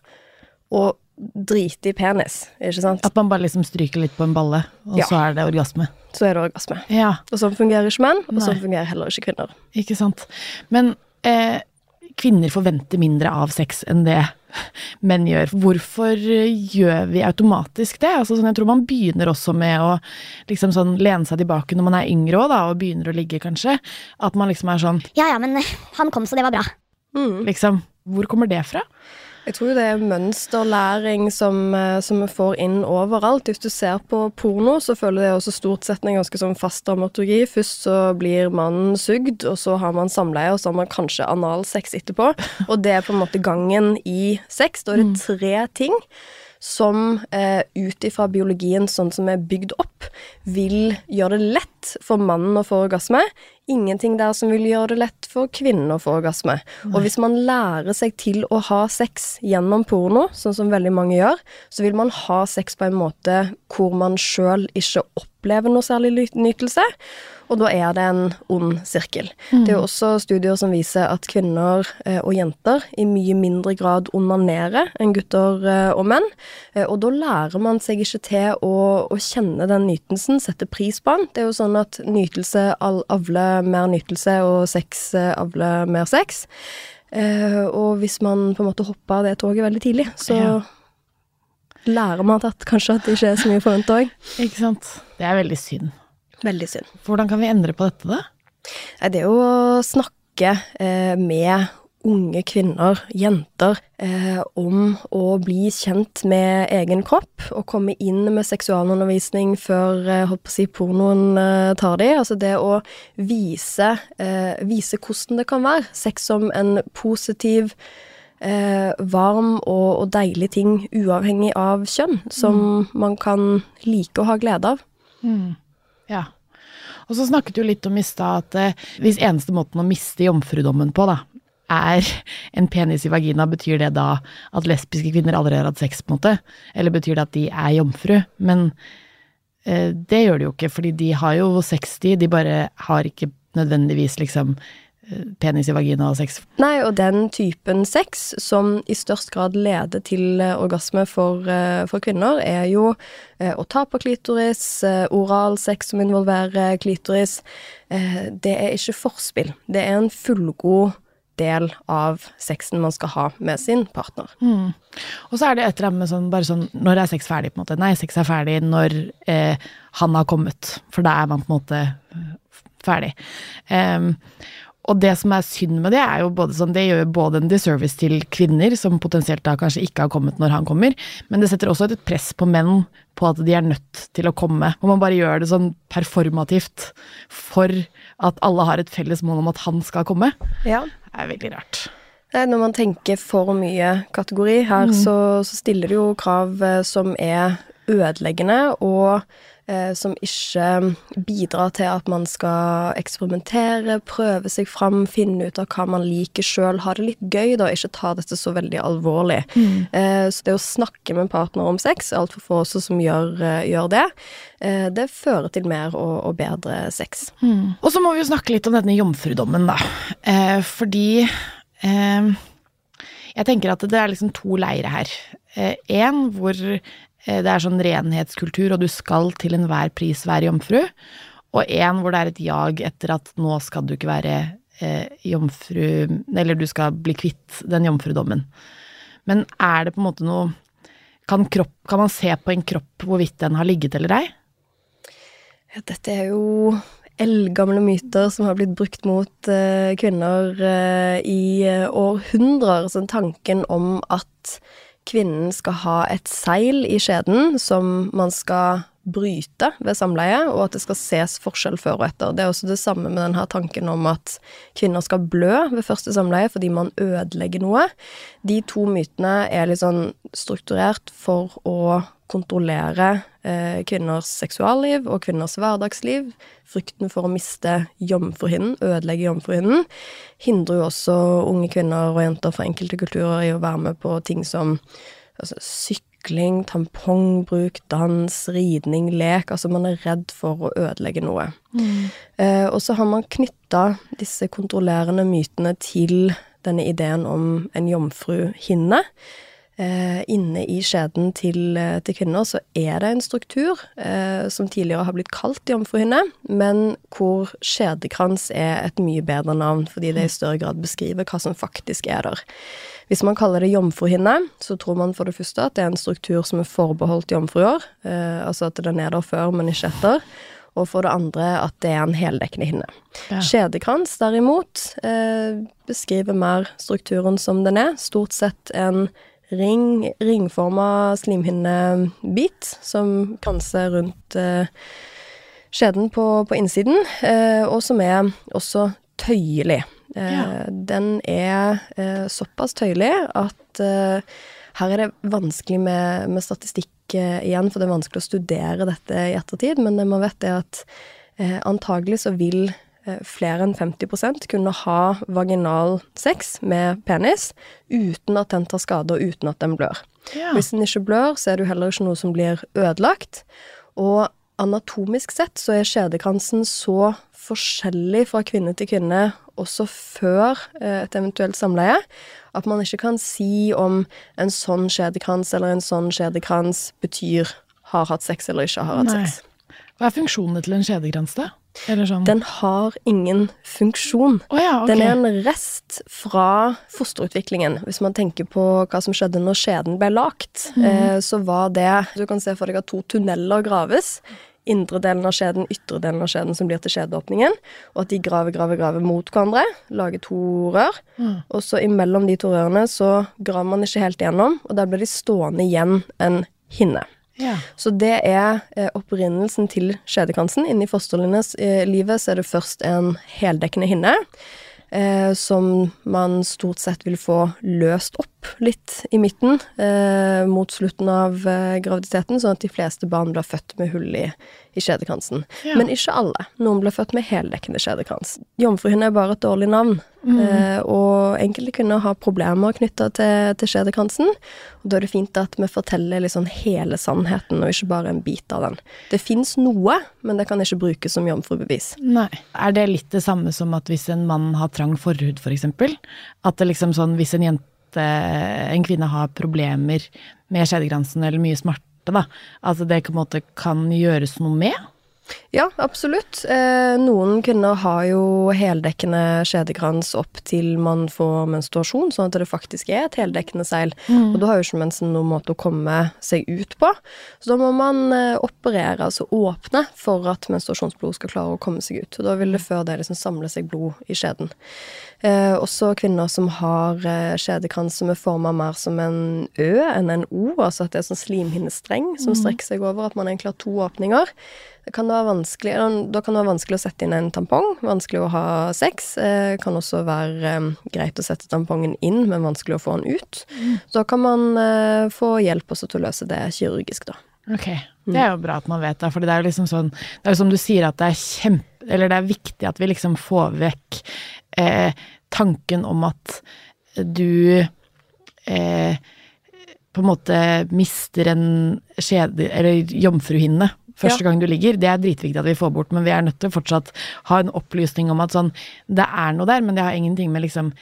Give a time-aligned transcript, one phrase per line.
[0.74, 0.88] å
[1.18, 3.06] drite i penis, ikke sant?
[3.08, 5.06] At man bare liksom stryker litt på en balle, og Ja.
[5.10, 5.88] så er det orgasme.
[6.14, 6.78] Så er det orgasme.
[6.94, 9.50] Ja, Og sånn fungerer ikke menn, og sånn fungerer heller ikke kvinner.
[9.74, 10.28] ikke sant.
[10.70, 11.62] Men eh,
[12.18, 14.20] kvinner forventer mindre av sex enn det
[15.08, 15.54] menn gjør.
[15.64, 18.14] Hvorfor gjør vi automatisk det?
[18.22, 19.94] Altså, sånn, jeg tror man begynner også med å
[20.52, 23.78] liksom sånn, lene seg tilbake når man er yngre òg, og begynner å ligge, kanskje.
[24.24, 25.60] At man liksom er sånn Ja ja, men
[25.98, 26.66] han kom, så det var bra.
[27.18, 27.46] Mm.
[27.48, 28.84] liksom Hvor kommer det fra?
[29.48, 33.48] Jeg tror det er mønsterlæring som, eh, som vi får inn overalt.
[33.48, 36.84] Hvis du ser på porno, så føler det også stort sett en ganske sånn fast
[36.84, 37.46] dramaturgi.
[37.48, 41.30] Først så blir mannen sugd, og så har man samleie, og så har man kanskje
[41.32, 42.34] analsex etterpå.
[42.68, 44.84] Og det er på en måte gangen i sex.
[44.84, 45.96] Da er det tre ting
[46.60, 50.08] som eh, ut ifra biologien sånn som er bygd opp,
[50.44, 53.22] vil gjøre det lett for mannen å få orgasme.
[53.68, 56.58] Ingenting der som vil gjøre det lett for kvinnen å få orgasme.
[56.94, 61.18] Og hvis man lærer seg til å ha sex gjennom porno, sånn som veldig mange
[61.20, 63.42] gjør, så vil man ha sex på en måte
[63.74, 66.86] hvor man sjøl ikke opplever noe særlig nytelse.
[67.48, 68.22] Og da er det en
[68.52, 69.30] ond sirkel.
[69.52, 73.72] Det er jo også studier som viser at kvinner eh, og jenter i mye mindre
[73.80, 76.28] grad onanerer enn gutter eh, og menn.
[76.76, 78.74] Eh, og da lærer man seg ikke til å,
[79.08, 81.28] å kjenne den nytelsen, sette pris på den.
[81.32, 86.46] Det er jo sånn at nytelse avler mer nytelse, og sex avler mer sex.
[87.16, 90.58] Eh, og hvis man på en måte hopper av det toget veldig tidlig, så Ja.
[91.88, 94.12] lærer man at kanskje at det ikke er så mye forventa òg.
[94.44, 94.90] Ikke sant?
[95.18, 95.92] Det er veldig synd.
[96.46, 96.94] Veldig synd.
[97.06, 98.22] Hvordan kan vi endre på dette, da?
[99.02, 101.70] Nei, det er jo å snakke eh, med
[102.08, 108.48] unge kvinner, jenter, eh, om å bli kjent med egen kropp, og komme inn med
[108.48, 112.12] seksualundervisning før eh, holdt på å si, pornoen eh, tar de.
[112.20, 112.78] Altså det å
[113.18, 113.96] vise,
[114.68, 115.90] vise hvordan det kan være.
[115.96, 117.74] Sex som en positiv
[118.38, 124.36] Eh, varm og, og deilig ting uavhengig av kjønn, som man kan like å ha
[124.38, 124.84] glede av.
[126.12, 126.26] Ja.
[127.08, 130.28] Og så snakket du litt om i stad at eh, hvis eneste måten å miste
[130.28, 131.22] jomfrudommen på, da,
[131.72, 132.08] er
[132.58, 134.18] en penis i vagina, betyr det da
[134.56, 136.38] at lesbiske kvinner allerede har hatt sex, på en måte?
[136.76, 138.18] Eller betyr det at de er jomfru?
[138.40, 138.70] Men
[139.66, 142.16] eh, det gjør de jo ikke, fordi de har jo sex, de.
[142.20, 144.56] De bare har ikke nødvendigvis liksom
[145.42, 146.42] penis i vagina og sex.
[146.62, 151.86] Nei, og den typen sex som i størst grad leder til eh, orgasme for, eh,
[151.90, 152.92] for kvinner, er jo
[153.40, 154.64] eh, å ta på klitoris,
[155.16, 157.40] oral sex som involverer klitoris.
[157.88, 159.54] Det er ikke forspill.
[159.72, 160.98] Det er en fullgod
[161.38, 164.32] del av sexen man skal ha med sin partner.
[165.30, 167.54] Og så er det et eller annet med sånn, bare sånn Når er sex ferdig,
[167.54, 167.78] på en måte?
[167.80, 168.96] Nei, sex er ferdig når
[169.30, 169.70] eh,
[170.02, 170.80] han har kommet.
[170.94, 171.84] For da er man på en måte
[172.88, 173.14] ferdig.
[173.74, 174.16] Em,
[174.88, 177.52] og det som er synd med det, er jo både sånn, det gjør både en
[177.52, 180.96] disservice til kvinner, som potensielt da kanskje ikke har kommet når han kommer,
[181.28, 182.86] men det setter også et press på menn
[183.18, 184.72] på at de er nødt til å komme.
[184.80, 186.92] Og man bare gjør det sånn performativt
[187.34, 187.74] for
[188.24, 190.32] at alle har et felles mål om at han skal komme.
[190.70, 190.86] Ja.
[191.08, 191.88] Det er veldig rart.
[192.36, 195.16] Nei, Når man tenker for mye kategori her, så,
[195.48, 199.22] så stiller det jo krav eh, som er ødeleggende, og
[199.68, 200.96] eh, som ikke
[201.28, 206.46] bidrar til at man skal eksperimentere, prøve seg fram, finne ut av hva man liker
[206.46, 209.42] sjøl, ha det litt gøy, da, ikke ta dette så veldig alvorlig.
[209.96, 213.34] Eh, så det å snakke med en partner om sex, altfor få også som gjør,
[213.42, 214.06] eh, gjør det,
[214.62, 217.32] eh, det fører til mer og, og bedre sex.
[217.82, 219.80] Og så må vi jo snakke litt om denne jomfrudommen, da.
[220.28, 222.32] Eh, fordi eh,
[223.38, 225.12] jeg tenker at det er liksom to leire her.
[225.58, 226.54] Én hvor
[227.28, 230.80] det er sånn renhetskultur, og du skal til enhver pris være jomfru.
[231.56, 234.36] Og én hvor det er et jag etter at nå skal du ikke være
[234.84, 235.88] eh, jomfru
[236.36, 238.46] Eller du skal bli kvitt den jomfrudommen.
[239.28, 240.52] Men er det på en måte noe
[241.28, 244.28] kan, kropp, kan man se på en kropp hvorvidt den har ligget eller ei?
[245.76, 246.72] Ja, dette er jo
[247.20, 252.88] eldgamle myter som har blitt brukt mot eh, kvinner eh, i eh, århundrer.
[252.94, 254.60] Sånn tanken om at
[255.08, 260.76] kvinnen skal ha et seil i skjeden som man skal bryte ved samleie, og at
[260.76, 262.34] det skal ses forskjell før og etter.
[262.36, 264.36] Det er også det samme med denne tanken om at
[264.78, 267.88] kvinner skal blø ved første samleie fordi man ødelegger noe.
[268.48, 273.22] De to mytene er litt sånn strukturert for å kontrollere
[273.88, 276.32] kvinners seksualliv og kvinners hverdagsliv.
[276.68, 279.86] Frykten for å miste jomfruhinnen, ødelegge jomfruhinnen,
[280.44, 281.16] hindrer jo også
[281.48, 284.76] unge kvinner og jenter fra enkelte kulturer i å være med på ting som
[285.40, 289.54] altså, sykling, tampongbruk, dans, ridning, lek.
[289.54, 291.50] Altså man er redd for å ødelegge noe.
[292.42, 293.86] Eh, og så har man knytta
[294.20, 296.34] disse kontrollerende mytene til
[296.68, 299.04] denne ideen om en jomfruhinne.
[299.78, 304.66] Eh, inne i skjeden til, eh, til kvinner så er det en struktur eh, som
[304.66, 310.26] tidligere har blitt kalt jomfruhinne, men hvor skjedekrans er et mye bedre navn, fordi det
[310.26, 312.42] i større grad beskriver hva som faktisk er der.
[313.08, 316.02] Hvis man kaller det jomfruhinne, så tror man for det første at det er en
[316.02, 320.26] struktur som er forbeholdt jomfruer, eh, altså at den er der før, men ikke etter.
[320.78, 322.90] Og for det andre at det er en heldekkende hinne.
[323.30, 323.46] Ja.
[323.46, 327.96] Skjedekrans derimot eh, beskriver mer strukturen som den er.
[328.02, 329.08] Stort sett en
[329.50, 334.68] ring, ringforma slimhinnebit som kranser rundt eh,
[335.72, 338.90] skjeden på, på innsiden, eh, og som er også
[339.22, 339.84] tøyelig.
[340.16, 340.46] Eh, Ja.
[340.72, 341.82] Den er
[342.32, 343.82] såpass tøyelig at
[344.78, 349.28] her er det vanskelig med, med statistikk igjen, for det er vanskelig å studere dette
[349.30, 350.82] i ettertid, men det man vet er at
[351.70, 352.72] antagelig så vil
[353.26, 357.52] flere enn 50% kunne ha vaginal sex med penis
[357.90, 360.04] uten at den tar skade og uten at den blør.
[360.36, 360.52] Ja.
[360.56, 363.44] Hvis den ikke blør, så er det jo heller ikke noe som blir ødelagt.
[363.96, 364.28] Og
[364.60, 367.14] anatomisk sett så er skjedekransen så
[367.48, 371.98] forskjellig fra kvinne til kvinne også før eh, et eventuelt samleie,
[372.58, 374.04] at man ikke kan si om
[374.38, 377.50] en sånn skjedekrans eller en sånn skjedekrans betyr
[377.94, 379.24] har hatt sex eller ikke har hatt Nei.
[379.26, 379.42] sex.
[379.98, 381.52] Hva er funksjonene til en skjedekrans, da?
[381.88, 384.42] Eller sånn Den har ingen funksjon.
[384.50, 384.96] Oh, ja, okay.
[384.96, 386.50] Den er en rest fra
[386.94, 387.80] fosterutviklingen.
[387.88, 390.86] Hvis man tenker på hva som skjedde når skjeden ble lagt, mm.
[390.90, 394.18] eh, så var det Du kan se for deg at to tunneler graves.
[394.68, 397.54] Indre delen av skjeden, ytre delen av skjeden som blir til skjedeåpningen.
[397.96, 399.64] Og at de graver, graver, graver mot hverandre.
[399.96, 400.40] Lager to
[400.76, 401.00] rør.
[401.16, 401.38] Mm.
[401.48, 405.04] Og så imellom de to rørene så graver man ikke helt igjennom, og der blir
[405.04, 406.44] de stående igjen en
[406.74, 407.06] hinne.
[407.38, 407.58] Ja.
[407.76, 410.66] Så det er eh, opprinnelsen til skjedekransen.
[410.70, 414.16] Inni fosterlivet eh, så er det først en heldekkende hinne,
[414.90, 421.10] eh, som man stort sett vil få løst opp litt i midten eh, mot slutten
[421.12, 424.26] av eh, graviditeten, sånn at de fleste barn blir født med hull i,
[424.78, 425.46] i skjedekransen.
[425.68, 425.78] Ja.
[425.80, 426.48] Men ikke alle.
[426.62, 428.38] Noen blir født med heldekkende skjedekrans.
[428.62, 433.72] Jomfruhinne er bare et dårlig navn, eh, og enkelte kvinner har problemer knytta til, til
[433.74, 434.34] skjedekransen.
[434.84, 438.24] Og da er det fint at vi forteller liksom hele sannheten, og ikke bare en
[438.26, 438.78] bit av den.
[439.12, 441.96] Det fins noe, men det kan ikke brukes som jomfrubevis.
[442.02, 442.30] Nei.
[442.56, 445.98] Er det litt det samme som at hvis en mann har trang forhud, for eksempel?
[446.48, 447.66] At det liksom sånn, hvis en jente,
[448.04, 450.06] en kvinne har problemer
[450.54, 452.24] med skjedegransen eller mye smerte, da,
[452.62, 454.76] Altså det på en måte kan gjøres noe med?
[455.56, 456.42] Ja, absolutt.
[456.50, 462.50] Eh, noen kvinner har jo heldekkende skjedekrans opp til man får menstruasjon, sånn at det
[462.50, 463.94] faktisk er et heldekkende seil.
[464.12, 466.92] Og da har jo ikke mensen noen måte å komme seg ut på.
[467.40, 471.82] Så da må man eh, operere, altså åpne, for at menstruasjonsblod skal klare å komme
[471.86, 472.20] seg ut.
[472.20, 474.52] Og da vil det før det liksom samle seg blod i skjeden.
[475.24, 480.12] Eh, også kvinner som har eh, skjedekrans som er forma mer som en Ø enn
[480.12, 483.54] en O, altså at det er sånn slimhinnestreng som strekker seg over, at man egentlig
[483.54, 484.36] har to åpninger.
[484.88, 485.76] Det kan da være vanskelig,
[486.12, 489.14] da kan det være vanskelig å sette inn en tampong, vanskelig å ha sex.
[489.22, 493.18] Eh, kan også være eh, greit å sette tampongen inn, men vanskelig å få den
[493.18, 493.44] ut.
[493.58, 493.78] Mm.
[493.94, 497.18] da kan man eh, få hjelp også til å løse det kirurgisk, da.
[497.56, 497.70] Ok,
[498.12, 500.26] det er jo bra at man vet det, for det er jo liksom sånn Det
[500.28, 501.88] er jo som du sier at det er kjempe...
[501.88, 504.00] Eller det er viktig at vi liksom får vekk
[504.60, 506.40] eh, tanken om at
[507.00, 508.98] du eh,
[509.96, 510.40] på en måte
[510.76, 511.46] mister en
[511.96, 512.50] skjede...
[512.52, 514.30] Eller jomfruhinne første Ja.
[514.30, 514.78] gang du ligger.
[514.78, 516.92] Det er dritviktig at vi får bort, men vi er nødt til å fortsatt
[517.32, 518.52] ha en opplysning om at sånn
[518.88, 520.74] Det er noe der, men det har ingenting med liksom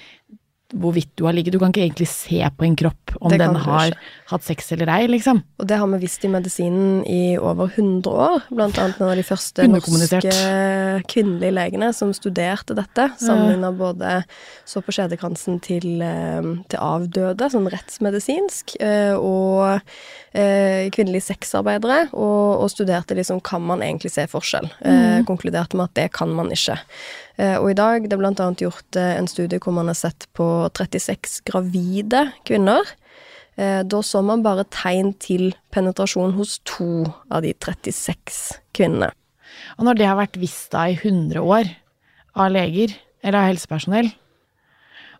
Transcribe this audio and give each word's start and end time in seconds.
hvorvidt 0.75 1.11
du 1.15 1.25
har 1.27 1.35
ligget. 1.35 1.55
Du 1.55 1.59
kan 1.61 1.73
ikke 1.73 1.85
egentlig 1.85 2.07
se 2.11 2.41
på 2.57 2.65
en 2.67 2.75
kropp 2.79 3.15
om 3.21 3.31
den 3.31 3.55
har 3.65 3.93
ikke. 3.93 4.11
hatt 4.31 4.45
sex 4.45 4.71
eller 4.75 4.91
ei, 4.91 5.07
liksom. 5.09 5.41
Og 5.61 5.69
det 5.69 5.77
har 5.79 5.89
vi 5.93 6.01
visst 6.01 6.25
i 6.25 6.31
medisinen 6.31 7.03
i 7.07 7.37
over 7.37 7.71
100 7.71 8.11
år. 8.11 8.45
Blant 8.51 8.79
annet 8.81 8.99
en 8.99 9.09
av 9.09 9.15
de 9.19 9.25
første 9.25 9.67
norske 9.69 10.35
kvinnelige 11.11 11.55
legene 11.55 11.91
som 11.95 12.11
studerte 12.15 12.75
dette. 12.77 13.07
Sammenligna 13.21 13.71
både 13.75 14.17
så 14.67 14.83
på 14.83 14.95
skjedekransen 14.95 15.61
til, 15.63 16.01
eh, 16.03 16.51
til 16.71 16.81
avdøde, 16.81 17.49
sånn 17.51 17.69
rettsmedisinsk, 17.71 18.75
eh, 18.83 19.15
og 19.15 19.79
eh, 20.35 20.91
kvinnelige 20.91 21.29
sexarbeidere, 21.31 22.09
og, 22.13 22.65
og 22.65 22.71
studerte 22.73 23.17
liksom 23.17 23.41
kan 23.45 23.63
man 23.63 23.85
egentlig 23.85 24.11
se 24.15 24.27
forskjell. 24.31 24.67
Mm. 24.85 25.25
konkluderte 25.25 25.77
med 25.77 25.89
at 25.89 25.97
det 25.97 26.05
kan 26.15 26.31
man 26.35 26.51
ikke. 26.53 26.75
Eh, 27.37 27.57
og 27.59 27.71
i 27.71 27.77
dag 27.77 28.05
det 28.07 28.15
er 28.15 28.25
annet 28.29 28.63
gjort 28.63 28.99
eh, 28.99 29.15
en 29.19 29.27
studie 29.27 29.59
hvor 29.59 29.75
man 29.75 29.89
har 29.91 29.97
sett 29.99 30.27
på 30.37 30.45
36 30.71 31.41
gravide 31.47 32.29
kvinner. 32.47 32.87
Eh, 33.59 33.83
Da 33.83 34.01
så 34.03 34.23
man 34.23 34.43
bare 34.45 34.67
tegn 34.71 35.13
til 35.19 35.53
penetrasjon 35.75 36.35
hos 36.37 36.59
to 36.63 37.05
av 37.29 37.43
de 37.43 37.53
36 37.53 38.59
kvinnene. 38.75 39.11
Og 39.77 39.87
når 39.87 39.99
det 39.99 40.07
har 40.07 40.19
vært 40.19 40.39
visst 40.39 40.71
da 40.71 40.87
i 40.91 40.95
100 40.95 41.41
år 41.43 41.71
av 42.35 42.51
leger 42.51 42.95
eller 43.23 43.39
av 43.41 43.49
helsepersonell, 43.51 44.11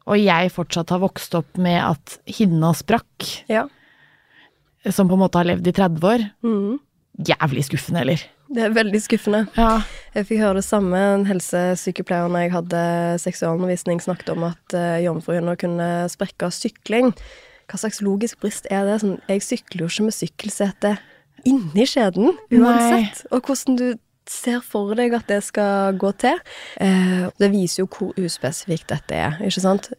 og 0.06 0.22
jeg 0.22 0.52
fortsatt 0.54 0.92
har 0.94 1.02
vokst 1.02 1.34
opp 1.34 1.58
med 1.58 1.80
at 1.82 2.20
hinna 2.30 2.74
sprakk, 2.78 3.46
Ja. 3.50 3.66
som 4.92 5.08
på 5.10 5.16
en 5.16 5.24
måte 5.24 5.40
har 5.40 5.48
levd 5.50 5.66
i 5.66 5.74
30 5.74 6.04
år, 6.06 6.26
mm. 6.46 6.80
jævlig 7.26 7.64
skuffende, 7.66 8.02
eller? 8.04 8.22
Det 8.52 8.62
er 8.62 8.76
veldig 8.76 9.02
skuffende. 9.02 9.46
Ja. 9.58 9.80
Jeg 10.14 10.28
fikk 10.30 10.44
høre 10.44 10.60
det 10.60 10.68
samme. 10.68 11.00
En 11.16 11.26
helsesykepleier 11.28 12.30
når 12.32 12.46
jeg 12.46 12.54
hadde 12.54 12.84
seksualundervisning, 13.24 14.04
snakket 14.04 14.32
om 14.36 14.46
at 14.52 14.78
uh, 14.78 15.00
jomfruhunder 15.02 15.58
kunne 15.60 15.90
sprekke 16.14 16.48
av 16.48 16.54
sykling. 16.56 17.12
Hva 17.66 17.82
slags 17.82 18.04
logisk 18.06 18.44
brist 18.44 18.70
er 18.70 18.86
det? 18.88 19.00
Sånn, 19.02 19.18
jeg 19.32 19.44
sykler 19.44 19.86
jo 19.86 19.92
ikke 19.92 20.08
med 20.08 20.18
sykkelsete 20.20 20.96
inni 21.46 21.86
skjeden, 21.90 22.34
uansett. 22.54 23.26
Og 23.34 23.46
hvordan 23.46 23.80
du 23.80 23.88
ser 24.30 24.62
for 24.66 24.96
deg 24.98 25.14
at 25.14 25.28
det 25.30 25.42
skal 25.46 25.98
gå 26.02 26.10
til. 26.22 26.40
Eh, 26.82 27.28
det 27.38 27.50
viser 27.54 27.84
jo 27.84 27.88
hvor 27.92 28.14
uspesifikt 28.18 28.88
dette 28.90 29.16
er, 29.16 29.38
ikke 29.46 29.62
sant. 29.64 29.90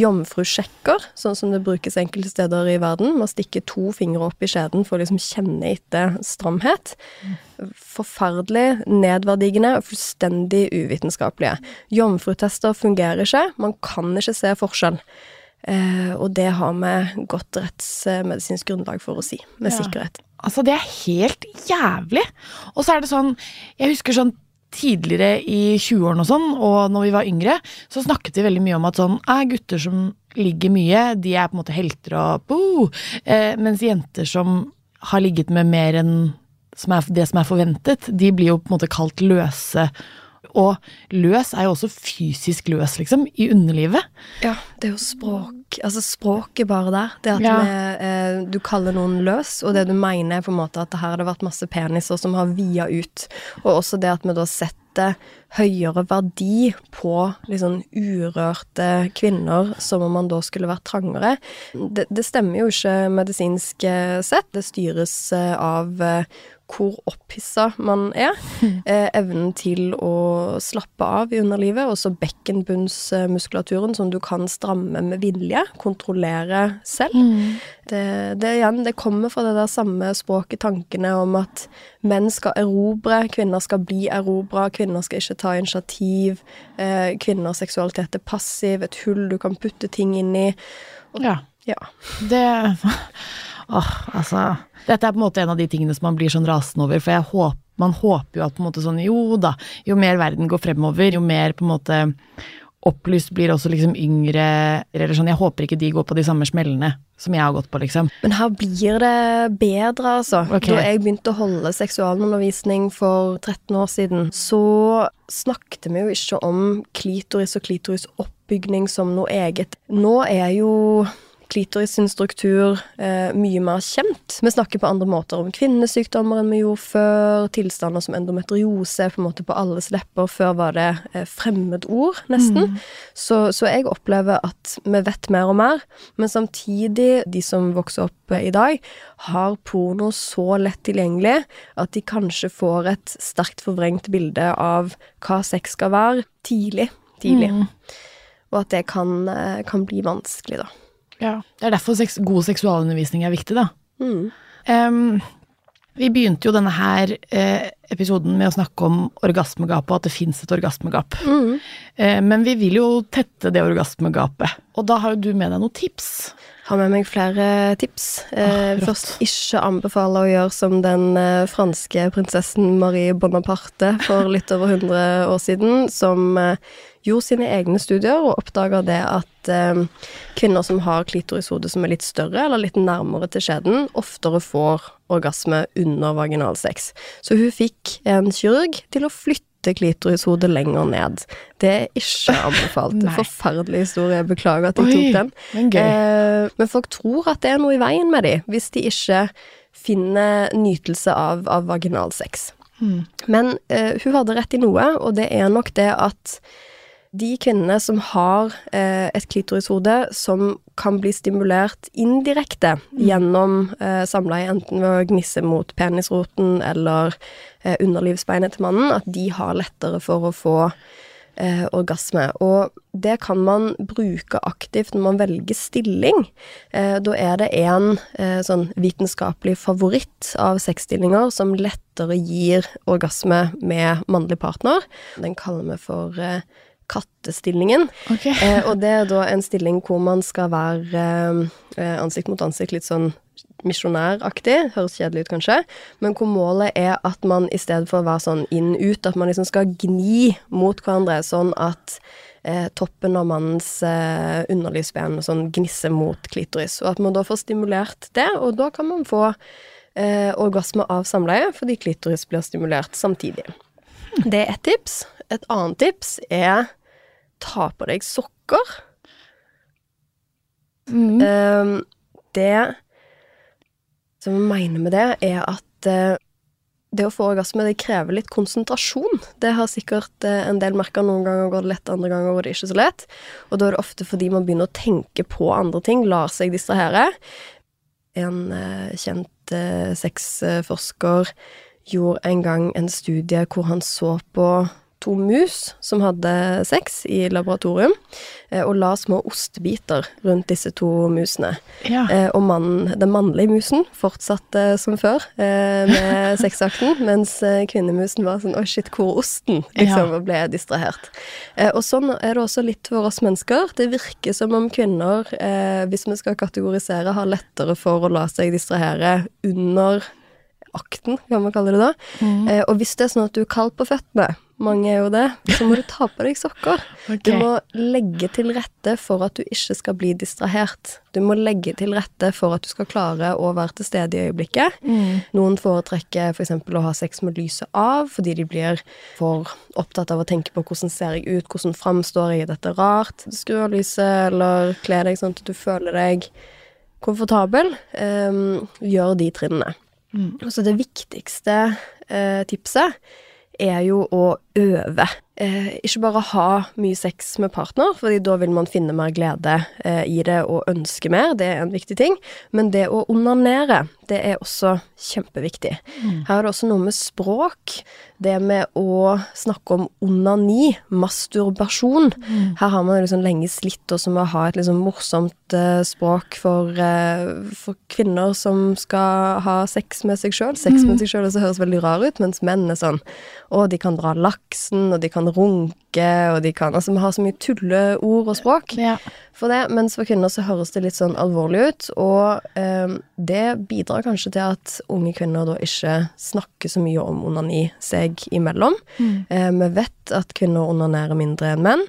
Jomfrusjekker, 0.00 1.04
sånn 1.18 1.36
som 1.36 1.52
det 1.52 1.62
brukes 1.66 1.98
enkelte 2.00 2.30
steder 2.32 2.70
i 2.74 2.78
verden, 2.82 3.18
man 3.18 3.28
stikker 3.30 3.64
to 3.68 3.90
fingre 3.96 4.28
opp 4.30 4.42
i 4.44 4.48
skjeden 4.50 4.86
for 4.88 4.96
å 4.96 5.02
liksom 5.04 5.20
kjenne 5.22 5.74
etter 5.74 6.16
stramhet. 6.24 6.94
Forferdelig, 7.78 8.80
nedverdigende 8.90 9.76
og 9.78 9.86
fullstendig 9.88 10.66
uvitenskapelige. 10.74 11.58
Jomfrutester 11.94 12.74
fungerer 12.76 13.24
ikke, 13.26 13.46
man 13.62 13.76
kan 13.84 14.14
ikke 14.18 14.34
se 14.36 14.54
forskjell. 14.58 15.00
Eh, 15.64 16.12
og 16.20 16.34
det 16.36 16.50
har 16.58 16.74
vi 16.76 17.24
godt 17.30 17.56
rettsmedisinsk 17.56 18.68
grunnlag 18.68 19.00
for 19.00 19.16
å 19.16 19.24
si, 19.24 19.38
med 19.58 19.72
Ja. 19.72 19.78
sikkerhet. 19.80 20.20
Altså, 20.44 20.64
det 20.66 20.74
er 20.76 20.88
helt 21.04 21.46
jævlig. 21.68 22.24
Og 22.74 22.84
så 22.84 22.94
er 22.94 23.04
det 23.04 23.10
sånn, 23.10 23.34
jeg 23.80 23.94
husker 23.94 24.16
sånn 24.16 24.34
tidligere 24.74 25.38
i 25.46 25.76
20-årene 25.78 26.24
og 26.24 26.28
sånn, 26.28 26.46
og 26.58 26.78
når 26.92 27.06
vi 27.06 27.12
var 27.14 27.28
yngre, 27.30 27.58
så 27.92 28.02
snakket 28.02 28.40
vi 28.40 28.46
veldig 28.48 28.62
mye 28.64 28.78
om 28.78 28.88
at 28.88 28.98
sånn, 28.98 29.18
er 29.30 29.50
gutter 29.52 29.80
som 29.80 30.08
ligger 30.34 30.72
mye, 30.74 31.02
de 31.22 31.36
er 31.38 31.50
på 31.50 31.54
en 31.54 31.60
måte 31.60 31.76
helter 31.76 32.16
og 32.18 32.46
bo, 32.50 32.88
eh, 33.22 33.54
mens 33.60 33.84
jenter 33.84 34.26
som 34.26 34.64
har 35.12 35.22
ligget 35.22 35.52
med 35.54 35.70
mer 35.70 36.00
enn 36.00 36.16
som 36.74 36.96
er, 36.96 37.06
det 37.14 37.28
som 37.30 37.38
er 37.38 37.46
forventet, 37.46 38.08
de 38.10 38.32
blir 38.34 38.50
jo 38.50 38.58
på 38.58 38.72
en 38.72 38.74
måte 38.74 38.90
kalt 38.90 39.22
løse. 39.22 39.86
Og 40.54 40.76
løs 41.10 41.52
er 41.54 41.64
jo 41.66 41.72
også 41.74 41.88
fysisk 41.90 42.68
løs, 42.70 42.98
liksom, 43.00 43.26
i 43.34 43.48
underlivet. 43.50 44.04
Ja, 44.44 44.54
det 44.80 44.88
er 44.88 44.94
jo 44.94 45.02
språk. 45.02 45.78
Altså 45.82 46.02
språket 46.04 46.68
bare 46.70 46.92
der. 46.94 47.10
Det 47.22 47.32
at 47.36 47.40
Ja. 47.42 47.56
vi, 47.60 48.04
eh, 48.06 48.44
du 48.50 48.60
kaller 48.60 48.92
noen 48.94 49.24
løs, 49.26 49.62
og 49.66 49.74
det 49.74 49.86
du 49.88 49.94
mener 49.94 50.36
er 50.38 50.42
på 50.42 50.52
en 50.52 50.60
måte 50.62 50.80
at 50.80 50.90
det 50.90 51.00
her 51.00 51.10
har 51.10 51.16
det 51.18 51.26
vært 51.26 51.42
masse 51.42 51.66
peniser 51.66 52.16
som 52.18 52.34
har 52.34 52.46
via 52.54 52.86
ut. 52.86 53.26
Og 53.64 53.82
også 53.82 53.98
det 54.00 54.10
at 54.12 54.22
vi 54.22 54.32
da 54.34 54.44
setter 54.46 55.16
høyere 55.58 56.04
verdi 56.06 56.72
på 56.94 57.34
liksom 57.50 57.80
urørte 57.94 59.10
kvinner 59.18 59.74
som 59.82 60.02
om 60.02 60.12
man 60.12 60.28
da 60.30 60.38
skulle 60.44 60.68
vært 60.70 60.84
trangere. 60.86 61.36
Det, 61.74 62.06
det 62.14 62.24
stemmer 62.26 62.60
jo 62.62 62.68
ikke 62.70 62.94
medisinsk 63.10 63.84
eh, 63.90 64.20
sett. 64.22 64.46
Det 64.54 64.62
styres 64.66 65.14
eh, 65.34 65.54
av 65.58 66.00
eh, 66.00 66.24
hvor 66.70 66.96
opphissa 67.10 67.70
man 67.78 68.12
er. 68.16 68.34
Eh, 68.84 69.08
evnen 69.16 69.52
til 69.56 69.94
å 69.96 70.58
slappe 70.60 71.06
av 71.06 71.32
i 71.32 71.38
underlivet. 71.40 71.88
Også 71.88 72.10
bekkenbunnsmuskulaturen 72.20 73.94
som 73.96 74.10
du 74.12 74.18
kan 74.20 74.44
stramme 74.50 75.00
med 75.04 75.22
vilje. 75.22 75.62
Kontrollere 75.80 76.80
selv. 76.84 77.14
Det, 77.88 78.02
det, 78.42 78.50
igjen, 78.58 78.82
det 78.84 78.96
kommer 79.00 79.32
fra 79.32 79.44
det 79.46 79.54
der 79.56 79.70
samme 79.70 80.10
språket, 80.16 80.60
tankene 80.64 81.14
om 81.16 81.38
at 81.40 81.66
menn 82.04 82.28
skal 82.32 82.56
erobre, 82.60 83.22
kvinner 83.32 83.62
skal 83.64 83.84
bli 83.88 84.08
erobra, 84.12 84.68
kvinner 84.74 85.04
skal 85.06 85.22
ikke 85.22 85.38
ta 85.40 85.56
initiativ. 85.60 86.44
Eh, 86.76 87.16
kvinners 87.24 87.64
seksualitet 87.64 88.20
er 88.20 88.24
passiv, 88.24 88.84
et 88.84 89.00
hull 89.04 89.26
du 89.32 89.38
kan 89.40 89.56
putte 89.56 89.88
ting 89.88 90.16
inn 90.18 90.36
i. 90.36 90.48
Ja. 91.24 91.40
Ja. 91.64 91.80
Det 92.28 92.44
Åh, 93.68 93.92
altså 94.12 94.46
Dette 94.84 95.06
er 95.06 95.14
på 95.14 95.18
en 95.18 95.24
måte 95.24 95.44
en 95.44 95.54
av 95.54 95.60
de 95.60 95.68
tingene 95.70 95.94
som 95.96 96.08
man 96.08 96.18
blir 96.18 96.32
sånn 96.32 96.48
rasende 96.48 96.88
over, 96.88 97.00
for 97.00 97.14
jeg 97.14 97.28
håper, 97.30 97.60
man 97.80 97.94
håper 97.96 98.38
jo 98.38 98.44
at 98.44 98.54
på 98.54 98.62
en 98.62 98.68
måte 98.68 98.82
sånn 98.84 99.00
Jo 99.02 99.38
da, 99.40 99.54
jo 99.88 99.96
mer 99.98 100.20
verden 100.20 100.50
går 100.50 100.60
fremover, 100.62 101.16
jo 101.16 101.22
mer 101.24 101.56
på 101.56 101.64
en 101.66 101.72
måte 101.72 102.02
opplyst 102.84 103.32
blir 103.34 103.52
også 103.54 103.70
liksom 103.72 103.94
yngre 103.98 104.44
Eller 104.92 105.14
sånn, 105.16 105.30
jeg 105.30 105.40
håper 105.40 105.66
ikke 105.66 105.80
de 105.80 105.90
går 105.94 106.06
på 106.06 106.16
de 106.18 106.24
samme 106.26 106.46
smellene 106.48 106.94
som 107.20 107.34
jeg 107.36 107.44
har 107.44 107.52
gått 107.54 107.68
på, 107.70 107.78
liksom. 107.78 108.08
Men 108.24 108.32
her 108.34 108.48
blir 108.50 108.98
det 108.98 109.56
bedre, 109.60 110.16
altså. 110.18 110.40
Okay. 110.50 110.74
Da 110.74 110.82
jeg 110.82 110.98
begynte 111.04 111.30
å 111.30 111.36
holde 111.38 111.70
seksualundervisning 111.72 112.88
for 112.92 113.38
13 113.38 113.78
år 113.78 113.92
siden, 113.92 114.32
så 114.34 114.58
snakket 115.30 115.86
vi 115.94 116.02
jo 116.02 116.16
ikke 116.16 116.40
om 116.44 116.58
klitoris 116.98 117.54
og 117.54 117.64
klitorisoppbygning 117.70 118.90
som 118.90 119.14
noe 119.14 119.30
eget. 119.30 119.78
Nå 119.94 120.16
er 120.26 120.56
jo 120.56 120.72
klitoris 121.52 121.94
sin 121.96 122.08
struktur 122.10 122.78
eh, 122.98 123.30
mye 123.36 123.60
mer 123.64 123.82
kjent. 123.84 124.38
Vi 124.42 124.50
snakker 124.52 124.80
på 124.82 124.88
andre 124.88 125.08
måter 125.08 125.40
om 125.42 125.50
kvinnesykdommer 125.54 126.40
enn 126.42 126.52
vi 126.52 126.60
gjorde 126.62 126.82
før. 126.82 127.48
Tilstander 127.54 128.04
som 128.04 128.16
endometriose 128.16 129.08
på 129.12 129.20
en 129.20 129.28
måte 129.28 129.46
på 129.46 129.56
alles 129.56 129.90
lepper. 129.94 130.28
Før 130.30 130.54
var 130.58 130.76
det 130.76 130.88
eh, 131.12 131.26
fremmedord, 131.28 132.22
nesten. 132.32 132.78
Så, 133.12 133.40
så 133.56 133.68
jeg 133.70 133.88
opplever 133.90 134.40
at 134.44 134.76
vi 134.84 135.02
vet 135.04 135.30
mer 135.32 135.52
og 135.52 135.58
mer, 135.60 135.84
men 136.20 136.30
samtidig, 136.30 137.24
de 137.30 137.42
som 137.44 137.72
vokser 137.76 138.08
opp 138.08 138.34
eh, 138.34 138.48
i 138.48 138.54
dag, 138.54 138.80
har 139.28 139.58
porno 139.68 140.10
så 140.14 140.58
lett 140.60 140.82
tilgjengelig 140.86 141.42
at 141.80 141.94
de 141.96 142.02
kanskje 142.04 142.50
får 142.52 142.90
et 142.94 143.16
sterkt 143.22 143.64
forvrengt 143.64 144.10
bilde 144.12 144.50
av 144.60 144.96
hva 145.24 145.40
sex 145.46 145.76
skal 145.78 145.94
være, 145.94 146.26
tidlig. 146.46 146.90
Tidlig. 147.22 147.50
Og 148.52 148.60
at 148.62 148.70
det 148.74 148.86
kan, 148.90 149.28
eh, 149.28 149.62
kan 149.66 149.86
bli 149.88 150.02
vanskelig, 150.04 150.62
da. 150.62 150.68
Ja. 151.22 151.38
Det 151.60 151.68
er 151.68 151.76
derfor 151.76 151.96
seks 151.98 152.18
god 152.24 152.46
seksualundervisning 152.48 153.24
er 153.26 153.34
viktig, 153.34 153.56
da. 153.58 153.68
Mm. 154.02 154.28
Um, 154.64 155.22
vi 155.94 156.10
begynte 156.10 156.48
jo 156.48 156.54
denne 156.54 156.72
her 156.74 157.12
eh, 157.30 157.68
episoden 157.94 158.34
med 158.38 158.50
å 158.50 158.54
snakke 158.56 158.86
om 158.88 158.96
orgasmegapet, 159.26 159.92
og 159.92 160.00
at 160.00 160.08
det 160.08 160.14
fins 160.14 160.40
et 160.42 160.54
orgasmegap. 160.56 161.14
Mm. 161.22 161.52
Eh, 161.94 162.18
men 162.24 162.46
vi 162.46 162.56
vil 162.64 162.80
jo 162.80 162.88
tette 163.14 163.52
det 163.54 163.62
orgasmegapet. 163.62 164.58
Og 164.74 164.88
da 164.90 164.98
har 165.04 165.14
jo 165.14 165.28
du 165.28 165.30
med 165.38 165.54
deg 165.54 165.62
noen 165.62 165.74
tips. 165.74 166.08
Har 166.64 166.78
med 166.80 166.94
meg 166.94 167.04
flere 167.04 167.46
tips. 167.76 168.06
Ah, 168.32 168.78
først 168.80 169.18
ikke 169.24 169.60
anbefale 169.60 170.22
å 170.22 170.30
gjøre 170.30 170.54
som 170.54 170.78
den 170.84 171.12
eh, 171.20 171.44
franske 171.50 172.06
prinsessen 172.14 172.78
Marie 172.80 173.12
Bonaparte 173.12 173.90
for 174.06 174.30
litt 174.32 174.48
over 174.54 174.72
100 174.72 175.28
år 175.28 175.42
siden, 175.44 175.90
som 175.92 176.38
eh, 176.40 176.56
gjorde 177.04 177.26
sine 177.26 177.50
egne 177.52 177.76
studier 177.82 178.16
og 178.16 178.38
oppdaga 178.38 178.80
det 178.86 178.96
at 179.04 179.52
eh, 179.52 179.84
kvinner 180.40 180.64
som 180.64 180.80
har 180.86 181.04
klitorishode 181.10 181.68
som 181.68 181.84
er 181.84 181.98
litt 181.98 182.06
større 182.06 182.46
eller 182.46 182.64
litt 182.64 182.80
nærmere 182.80 183.28
til 183.28 183.44
skjeden, 183.44 183.90
oftere 183.92 184.40
får 184.40 184.88
orgasme 185.12 185.66
under 185.76 186.16
vaginalsex. 186.16 186.94
Så 187.20 187.36
hun 187.36 187.52
fikk 187.52 187.98
en 188.08 188.32
kirurg 188.32 188.80
til 188.88 189.04
å 189.04 189.12
flytte 189.12 189.53
klitorishodet 189.72 190.50
lenger 190.50 190.84
ned. 190.90 191.24
Det 191.62 191.70
er 191.70 191.86
ikke 191.96 192.34
anbefalt. 192.36 193.06
Forferdelig 193.20 193.86
historie. 193.86 194.20
Jeg 194.20 194.28
beklager 194.28 194.68
at 194.68 194.78
jeg 194.78 194.86
Oi, 194.86 194.92
tok 194.92 195.16
den. 195.16 195.32
men. 195.54 195.72
Eh, 195.80 196.50
men 196.60 196.68
folk 196.68 196.90
tror 196.92 197.32
at 197.32 197.40
det 197.42 197.54
er 197.54 197.62
noe 197.62 197.76
i 197.76 197.80
veien 197.80 198.12
med 198.12 198.26
dem, 198.28 198.44
hvis 198.50 198.68
de 198.74 198.84
ikke 198.90 199.24
finner 199.84 200.52
nytelse 200.56 201.12
av, 201.12 201.48
av 201.50 201.66
vaginalsex. 201.70 202.50
Mm. 202.80 203.00
Men 203.30 203.56
eh, 203.72 203.94
hun 204.04 204.16
hadde 204.16 204.36
rett 204.36 204.54
i 204.54 204.60
noe, 204.62 204.86
og 205.00 205.16
det 205.18 205.28
er 205.32 205.50
nok 205.52 205.72
det 205.78 205.90
at 205.94 206.38
de 207.14 207.34
kvinnene 207.38 207.76
som 207.82 208.00
har 208.12 208.54
eh, 208.74 209.06
et 209.14 209.26
klitorishode 209.30 209.96
som 210.14 210.56
kan 210.80 210.98
bli 211.02 211.12
stimulert 211.14 211.90
indirekte 211.92 212.74
gjennom 212.98 213.70
eh, 213.78 214.02
samleie, 214.10 214.50
enten 214.50 214.82
ved 214.82 214.90
å 214.90 215.06
gnisse 215.12 215.44
mot 215.46 215.70
penisroten 215.78 216.58
eller 216.64 217.14
eh, 217.62 217.76
underlivsbeinet 217.78 218.56
til 218.56 218.66
mannen, 218.66 218.90
at 218.96 219.06
de 219.06 219.28
har 219.34 219.54
lettere 219.60 220.02
for 220.02 220.26
å 220.26 220.34
få 220.34 220.56
eh, 221.38 221.64
orgasme. 221.70 222.26
Og 222.42 222.74
det 222.98 223.20
kan 223.22 223.38
man 223.46 223.70
bruke 223.78 224.42
aktivt 224.42 224.94
når 224.94 225.06
man 225.06 225.22
velger 225.22 225.58
stilling. 225.58 226.26
Eh, 226.74 226.98
da 226.98 227.14
er 227.14 227.38
det 227.44 227.50
en 227.62 227.94
eh, 228.18 228.40
sånn 228.46 228.68
vitenskapelig 228.74 229.54
favoritt 229.62 230.34
av 230.42 230.58
sexstillinger 230.62 231.30
som 231.34 231.54
lettere 231.54 232.18
gir 232.18 232.66
orgasme 232.90 233.46
med 233.62 234.02
mannlig 234.10 234.42
partner. 234.42 234.82
Den 235.22 235.38
kaller 235.38 235.76
vi 235.76 235.82
for 235.86 236.18
eh, 236.18 236.42
kattestillingen. 236.92 237.88
Okay. 238.12 238.34
Eh, 238.34 238.62
og 238.68 238.80
det 238.82 238.92
er 239.00 239.10
da 239.10 239.24
en 239.28 239.44
stilling 239.44 239.80
hvor 239.84 240.00
man 240.02 240.22
skal 240.24 240.50
være 240.52 241.04
eh, 241.76 241.96
ansikt 242.00 242.30
mot 242.32 242.42
ansikt, 242.44 242.74
litt 242.76 242.86
sånn 242.86 243.12
misjonæraktig. 243.64 244.56
Høres 244.74 244.98
kjedelig 244.98 245.24
ut, 245.24 245.32
kanskje. 245.36 245.58
Men 246.04 246.14
hvor 246.18 246.28
målet 246.30 246.76
er 246.78 246.98
at 247.06 247.24
man 247.26 247.48
i 247.54 247.60
stedet 247.60 247.88
for 247.90 248.02
å 248.02 248.08
være 248.08 248.24
sånn 248.26 248.44
inn-ut, 248.54 249.06
at 249.08 249.18
man 249.18 249.30
liksom 249.30 249.48
skal 249.48 249.72
gni 249.80 250.34
mot 250.52 250.80
hverandre, 250.84 251.20
sånn 251.26 251.54
at 251.60 251.98
eh, 252.44 252.68
toppen 252.76 253.16
av 253.16 253.28
mannens 253.30 253.68
eh, 253.86 254.44
underlivsben 254.52 255.20
sånn 255.24 255.48
gnisser 255.54 255.92
mot 255.94 256.30
klitoris. 256.32 256.80
Og 256.84 256.94
at 256.94 257.02
man 257.02 257.16
da 257.16 257.24
får 257.26 257.44
stimulert 257.44 258.10
det, 258.16 258.28
og 258.38 258.58
da 258.60 258.70
kan 258.74 258.90
man 258.90 259.06
få 259.08 259.26
eh, 259.30 260.32
orgasme 260.36 260.86
av 260.92 261.08
samleie, 261.08 261.50
fordi 261.56 261.78
klitoris 261.80 262.28
blir 262.28 262.44
stimulert 262.44 262.96
samtidig. 262.98 263.48
Det 264.22 264.44
er 264.44 264.52
ett 264.52 264.62
tips. 264.66 265.04
Et 265.34 265.46
annet 265.50 265.78
tips 265.82 266.18
er 266.32 266.68
ta 267.42 267.70
på 267.74 267.88
deg 267.90 268.04
sokker. 268.06 268.74
Mm. 270.90 271.20
Um, 271.20 271.72
det 272.36 272.76
som 274.22 274.36
jeg 274.36 274.46
mener 274.48 274.84
med 274.84 274.94
det, 274.94 275.08
er 275.24 275.42
at 275.44 275.88
uh, 275.88 276.16
det 276.94 277.08
å 277.08 277.12
få 277.12 277.32
orgasme, 277.32 277.66
det 277.66 277.80
krever 277.82 278.16
litt 278.16 278.30
konsentrasjon. 278.32 279.20
Det 279.42 279.54
har 279.58 279.68
sikkert 279.70 280.28
uh, 280.28 280.44
en 280.48 280.60
del 280.62 280.76
merka. 280.78 281.04
Noen 281.04 281.26
ganger 281.26 281.50
går 281.52 281.66
det 281.66 281.72
lett, 281.74 281.92
andre 281.92 282.12
ganger 282.12 282.36
går 282.36 282.46
det 282.46 282.54
ikke 282.56 282.70
så 282.70 282.78
lett. 282.78 283.06
Og 283.50 283.60
da 283.60 283.68
er 283.68 283.76
det 283.76 283.82
ofte 283.82 284.08
fordi 284.08 284.30
man 284.32 284.46
begynner 284.46 284.70
å 284.70 284.76
tenke 284.76 285.26
på 285.26 285.50
andre 285.56 285.82
ting, 285.84 286.06
lar 286.08 286.32
seg 286.32 286.54
distrahere. 286.54 287.10
En 288.14 288.46
uh, 288.54 288.90
kjent 288.94 289.30
sexforsker 289.44 291.28
gjorde 291.90 292.22
en 292.24 292.40
gang 292.40 292.70
en 292.78 292.86
studie 292.88 293.42
hvor 293.52 293.66
han 293.68 293.82
så 293.84 294.14
på 294.32 294.46
to 295.04 295.12
mus 295.18 295.74
som 295.84 296.00
hadde 296.04 296.32
sex 296.68 297.02
i 297.10 297.26
laboratorium, 297.32 297.92
eh, 298.50 298.62
og 298.64 298.78
la 298.80 298.94
små 298.98 299.20
ostebiter 299.28 300.06
rundt 300.24 300.48
disse 300.50 300.72
to 300.78 300.88
musene. 301.12 301.52
Ja. 301.84 302.06
Eh, 302.10 302.28
og 302.34 302.42
mannen, 302.48 302.94
den 302.98 303.12
mannlige 303.12 303.52
musen 303.52 303.84
fortsatte 303.96 304.64
som 304.80 304.96
før 305.00 305.22
eh, 305.36 305.84
med 305.92 306.38
sexakten, 306.42 306.96
mens 307.04 307.36
kvinnemusen 307.70 308.24
var 308.26 308.40
sånn 308.42 308.56
'oi, 308.56 308.64
shit, 308.68 308.88
hvor 308.94 309.20
osten?' 309.20 309.62
liksom, 309.76 310.08
Ja. 310.10 310.16
og 310.16 310.24
ble 310.26 310.40
distrahert. 310.54 311.12
Eh, 311.56 311.70
og 311.74 311.82
sånn 311.84 312.10
er 312.16 312.34
det 312.34 312.42
også 312.42 312.64
litt 312.64 312.88
for 312.88 313.04
oss 313.06 313.20
mennesker. 313.24 313.74
Det 313.76 313.90
virker 313.92 314.32
som 314.34 314.54
om 314.56 314.70
kvinner, 314.72 315.28
eh, 315.38 315.84
hvis 315.90 316.06
vi 316.08 316.16
skal 316.16 316.34
kategorisere, 316.40 317.12
har 317.12 317.26
lettere 317.28 317.76
for 317.76 318.00
å 318.08 318.12
la 318.12 318.26
seg 318.30 318.52
distrahere 318.54 319.26
under 319.44 320.02
akten, 320.74 321.18
kan 321.28 321.42
man 321.44 321.52
kalle 321.54 321.70
det 321.74 321.78
da. 321.82 321.92
Mm. 322.20 322.48
Eh, 322.50 322.62
og 322.66 322.78
hvis 322.80 322.96
det 322.98 323.04
er 323.06 323.12
sånn 323.12 323.28
at 323.28 323.34
du 323.36 323.42
er 323.44 323.50
kald 323.50 323.76
på 323.78 323.86
føttene, 323.86 324.32
mange 324.62 324.86
er 324.86 325.00
jo 325.02 325.08
det, 325.10 325.24
så 325.56 325.66
må 325.66 325.74
du 325.74 325.82
ta 325.88 326.06
på 326.10 326.26
deg 326.26 326.38
sokker. 326.38 326.82
Okay. 327.04 327.20
Du 327.20 327.36
må 327.36 327.58
legge 327.76 328.30
til 328.32 328.48
rette 328.56 328.94
for 328.96 329.20
at 329.26 329.34
du 329.36 329.42
ikke 329.44 329.74
skal 329.76 329.96
bli 330.00 330.14
distrahert. 330.16 331.02
Du 331.12 331.18
må 331.20 331.34
legge 331.36 331.74
til 331.76 331.92
rette 331.92 332.30
for 332.32 332.54
at 332.56 332.64
du 332.64 332.70
skal 332.70 332.88
klare 332.88 333.34
å 333.36 333.50
være 333.52 333.74
til 333.76 333.86
stede 333.90 334.16
i 334.16 334.30
øyeblikket. 334.30 334.78
Mm. 334.80 335.18
Noen 335.36 335.58
foretrekker 335.60 336.32
f.eks. 336.32 336.54
å 336.64 336.82
ha 336.86 336.94
sex 336.96 337.20
med 337.20 337.36
lyset 337.36 337.68
av, 337.76 338.08
fordi 338.14 338.38
de 338.38 338.46
blir 338.48 338.80
for 339.18 339.52
opptatt 339.76 340.14
av 340.14 340.22
å 340.22 340.26
tenke 340.30 340.54
på 340.56 340.64
hvordan 340.64 340.92
ser 340.94 341.18
jeg 341.18 341.28
ut, 341.28 341.50
hvordan 341.52 341.76
framstår 341.76 342.32
jeg, 342.32 342.46
er 342.46 342.52
dette 342.54 342.72
rart? 342.78 343.26
Skru 343.36 343.58
av 343.66 343.76
lyset, 343.76 344.30
eller 344.30 344.72
kle 344.86 345.02
deg 345.10 345.20
sånn 345.20 345.36
at 345.36 345.44
du 345.44 345.52
føler 345.52 346.00
deg 346.00 346.30
komfortabel. 347.04 347.74
Um, 348.00 348.64
gjør 348.80 349.12
de 349.20 349.28
trinnene. 349.42 349.76
Mm. 350.16 350.40
Så 350.48 350.64
det 350.64 350.78
viktigste 350.80 351.60
uh, 352.08 352.42
tipset 352.48 352.96
er 353.62 353.80
jo 353.86 354.04
å 354.12 354.24
øve. 354.58 355.06
Eh, 355.36 355.80
ikke 355.82 356.02
bare 356.04 356.20
ha 356.30 356.48
mye 356.78 356.94
sex 356.94 357.32
med 357.42 357.50
partner, 357.54 357.90
fordi 357.98 358.20
da 358.22 358.36
vil 358.38 358.52
man 358.54 358.68
finne 358.70 358.94
mer 358.94 359.10
glede 359.14 359.56
eh, 359.84 360.04
i 360.06 360.22
det 360.26 360.44
og 360.46 360.68
ønske 360.70 361.10
mer, 361.10 361.34
det 361.38 361.48
er 361.50 361.64
en 361.64 361.74
viktig 361.74 361.96
ting. 361.98 362.14
Men 362.54 362.70
det 362.74 362.86
å 362.86 363.02
onanere, 363.10 363.84
det 364.10 364.20
er 364.24 364.40
også 364.42 364.76
kjempeviktig. 365.00 365.74
Her 366.28 366.34
er 366.38 366.44
det 366.46 366.50
også 366.52 366.68
noe 366.70 366.82
med 366.86 366.94
språk. 366.96 367.78
Det 368.24 368.36
med 368.40 368.70
å 368.78 369.16
snakke 369.36 369.76
om 369.76 369.86
onani, 370.04 370.74
masturbasjon. 370.94 372.12
Her 372.60 372.72
har 372.72 372.84
man 372.86 373.02
liksom 373.02 373.24
lenge 373.24 373.48
slitt 373.52 373.92
også 373.92 374.12
med 374.14 374.24
å 374.24 374.30
ha 374.34 374.46
et 374.48 374.58
liksom 374.58 374.80
morsomt 374.84 375.56
uh, 375.56 375.82
språk 375.86 376.38
for, 376.40 376.70
uh, 376.78 377.44
for 377.58 377.76
kvinner 377.92 378.34
som 378.38 378.72
skal 378.78 379.40
ha 379.44 379.56
sex 379.70 380.04
med 380.08 380.20
seg 380.20 380.34
sjøl. 380.36 380.56
Sex 380.58 380.84
med 380.86 381.00
seg 381.02 381.10
sjøl 381.10 381.28
høres 381.34 381.60
veldig 381.60 381.82
rar 381.84 382.04
ut, 382.04 382.20
mens 382.22 382.42
menn 382.44 382.68
er 382.70 382.78
sånn 382.80 383.00
Å, 383.54 383.66
de 383.70 383.78
kan 383.78 383.94
dra 383.98 384.14
laksen, 384.16 384.88
og 384.94 385.00
de 385.02 385.10
kan 385.12 385.28
runke, 385.30 386.08
og 386.32 386.40
de 386.42 386.50
kan 386.56 386.74
Altså, 386.74 386.90
vi 386.94 387.02
har 387.02 387.12
så 387.14 387.22
mye 387.22 387.36
tulleord 387.38 388.28
og 388.30 388.36
språk 388.38 388.74
Ja. 388.80 388.96
for 389.32 389.48
det, 389.52 389.68
mens 389.70 389.94
for 389.94 390.04
kvinner 390.08 390.28
så 390.32 390.42
høres 390.42 390.72
det 390.74 390.82
litt 390.86 390.96
sånn 390.96 391.14
alvorlig 391.20 391.68
ut, 391.68 391.90
og 391.96 392.42
uh, 392.58 392.96
det 393.16 393.44
bidrar 393.68 393.93
kanskje 394.02 394.32
til 394.34 394.54
at 394.56 394.80
unge 394.90 395.14
kvinner 395.14 395.46
da 395.46 395.54
ikke 395.62 396.08
snakker 396.18 396.72
så 396.72 396.82
mye 396.82 397.02
om 397.02 397.22
onani 397.28 397.68
seg 397.78 398.26
imellom. 398.34 398.74
Eh, 399.30 399.50
vi 399.50 399.68
vet 399.78 400.14
at 400.16 400.34
kvinner 400.34 400.72
onanerer 400.74 401.14
mindre 401.14 401.54
enn 401.54 401.62
menn, 401.62 401.84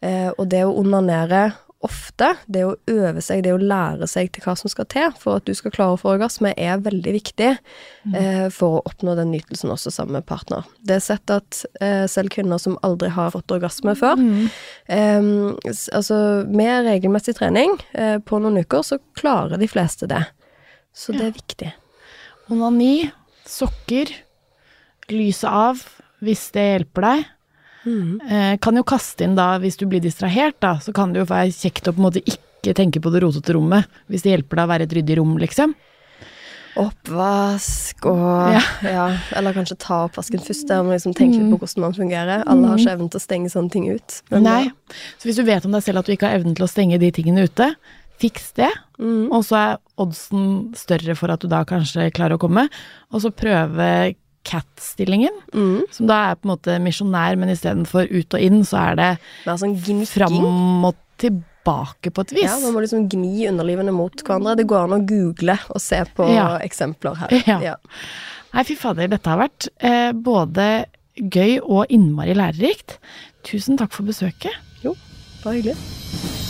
eh, 0.00 0.30
og 0.36 0.48
det 0.48 0.64
å 0.64 0.72
onanere 0.80 1.50
ofte, 1.80 2.34
det 2.46 2.64
å 2.68 2.74
øve 2.92 3.22
seg, 3.24 3.42
det 3.44 3.54
å 3.54 3.60
lære 3.60 4.04
seg 4.10 4.28
til 4.34 4.44
hva 4.44 4.52
som 4.58 4.68
skal 4.68 4.86
til 4.92 5.14
for 5.16 5.40
at 5.40 5.46
du 5.48 5.54
skal 5.56 5.72
klare 5.72 5.96
å 5.96 6.00
få 6.00 6.12
orgasme, 6.12 6.52
er 6.60 6.82
veldig 6.84 7.14
viktig 7.14 7.48
eh, 7.54 8.48
for 8.52 8.78
å 8.78 8.82
oppnå 8.90 9.14
den 9.16 9.32
nytelsen 9.32 9.72
også 9.72 9.92
sammen 9.94 10.18
med 10.18 10.28
partner. 10.28 10.68
Det 10.84 10.98
er 10.98 11.04
sett 11.04 11.32
at 11.32 11.62
eh, 11.80 12.04
selv 12.10 12.34
kvinner 12.34 12.60
som 12.60 12.76
aldri 12.86 13.08
har 13.14 13.32
fått 13.32 13.56
orgasme 13.56 13.96
før, 13.96 14.20
eh, 14.92 15.30
altså 15.96 16.20
med 16.50 16.84
regelmessig 16.90 17.38
trening 17.40 17.78
eh, 17.96 18.18
på 18.20 18.42
noen 18.44 18.60
uker, 18.60 18.84
så 18.84 19.00
klarer 19.16 19.60
de 19.60 19.70
fleste 19.70 20.10
det. 20.10 20.26
Så 20.94 21.14
det 21.16 21.26
er 21.28 21.34
viktig. 21.36 21.72
Onani, 22.50 23.10
sokker, 23.46 24.10
lyse 25.10 25.48
av 25.48 25.80
hvis 26.20 26.48
det 26.54 26.64
hjelper 26.74 27.06
deg. 27.06 27.28
Eh, 28.28 28.56
kan 28.60 28.76
jo 28.76 28.82
kaste 28.84 29.24
inn 29.24 29.36
da, 29.38 29.54
hvis 29.62 29.78
du 29.80 29.86
blir 29.88 30.02
distrahert, 30.04 30.58
da, 30.60 30.74
så 30.84 30.92
kan 30.92 31.14
det 31.14 31.22
jo 31.22 31.28
være 31.30 31.52
kjekt 31.54 31.88
å 31.88 31.94
på 31.96 32.02
en 32.02 32.08
måte 32.10 32.20
ikke 32.28 32.74
tenke 32.76 33.00
på 33.00 33.12
det 33.14 33.22
rotete 33.24 33.54
rommet, 33.56 33.88
hvis 34.12 34.26
det 34.26 34.34
hjelper 34.34 34.60
deg 34.60 34.66
å 34.66 34.72
være 34.74 34.88
et 34.88 34.98
ryddig 34.98 35.16
rom, 35.16 35.38
liksom. 35.40 35.72
Oppvask 36.80 38.04
og 38.06 38.52
Ja. 38.54 38.60
ja. 38.86 39.06
Eller 39.36 39.56
kanskje 39.56 39.76
ta 39.80 40.04
oppvasken 40.06 40.42
først, 40.44 40.68
der 40.68 40.84
man 40.84 40.94
liksom 40.94 41.14
tenke 41.16 41.40
litt 41.40 41.50
på 41.50 41.58
hvordan 41.58 41.82
man 41.86 41.96
fungerer. 41.96 42.44
Alle 42.46 42.68
har 42.70 42.78
ikke 42.78 42.94
evnen 42.94 43.10
til 43.10 43.18
å 43.18 43.24
stenge 43.24 43.50
sånne 43.50 43.72
ting 43.74 43.88
ut. 43.90 44.20
Nei. 44.30 44.68
ja. 44.68 44.98
Så 45.18 45.28
hvis 45.28 45.40
du 45.40 45.42
vet 45.48 45.66
om 45.66 45.72
deg 45.74 45.82
selv 45.82 46.02
at 46.02 46.06
du 46.06 46.12
ikke 46.14 46.28
har 46.30 46.38
evnen 46.38 46.54
til 46.54 46.66
å 46.68 46.70
stenge 46.70 47.00
de 47.02 47.10
tingene 47.10 47.48
ute, 47.48 47.72
fiks 48.20 48.50
det. 48.58 48.70
Mm. 49.00 49.28
Og 49.32 49.42
så 49.48 49.56
er 49.60 49.78
oddsen 50.00 50.74
større 50.76 51.16
for 51.18 51.32
at 51.32 51.40
du 51.40 51.48
da 51.50 51.62
kanskje 51.68 52.10
klarer 52.16 52.36
å 52.36 52.42
komme. 52.42 52.66
Og 53.12 53.22
så 53.24 53.30
prøve 53.32 54.14
cat-stillingen, 54.44 55.34
Mm. 55.52 55.82
som 55.92 56.06
da 56.08 56.30
er 56.30 56.36
på 56.40 56.46
en 56.48 56.54
måte 56.54 56.78
misjonær, 56.80 57.36
men 57.36 57.50
istedenfor 57.52 58.08
ut 58.10 58.34
og 58.34 58.40
inn, 58.40 58.62
så 58.64 58.78
er 58.90 58.96
det 58.96 59.08
Mer 59.46 59.58
sånn 59.60 60.06
fram 60.08 60.84
og 60.88 60.96
tilbake 61.20 62.08
på 62.10 62.24
et 62.24 62.32
vis. 62.38 62.46
Ja, 62.48 62.56
man 62.62 62.72
må 62.72 62.80
liksom 62.80 63.04
gni 63.12 63.44
underlivene 63.50 63.92
mot 63.92 64.16
hverandre. 64.24 64.56
Det 64.56 64.66
går 64.66 64.84
an 64.88 64.96
å 64.96 65.06
google 65.06 65.58
og 65.68 65.80
se 65.84 66.00
på 66.16 66.28
Ja. 66.32 66.58
eksempler 66.64 67.16
her. 67.20 67.60
Ja. 67.60 67.76
Nei, 68.54 68.64
fy 68.64 68.74
fader, 68.74 69.06
dette 69.12 69.28
har 69.28 69.38
vært 69.46 69.68
eh, 69.78 70.12
både 70.12 70.86
gøy 71.20 71.60
og 71.62 71.86
innmari 71.92 72.34
lærerikt. 72.34 72.96
Tusen 73.44 73.76
takk 73.76 73.92
for 73.92 74.04
besøket. 74.08 74.56
Jo, 74.82 74.96
bare 75.44 75.60
hyggelig. 75.60 76.49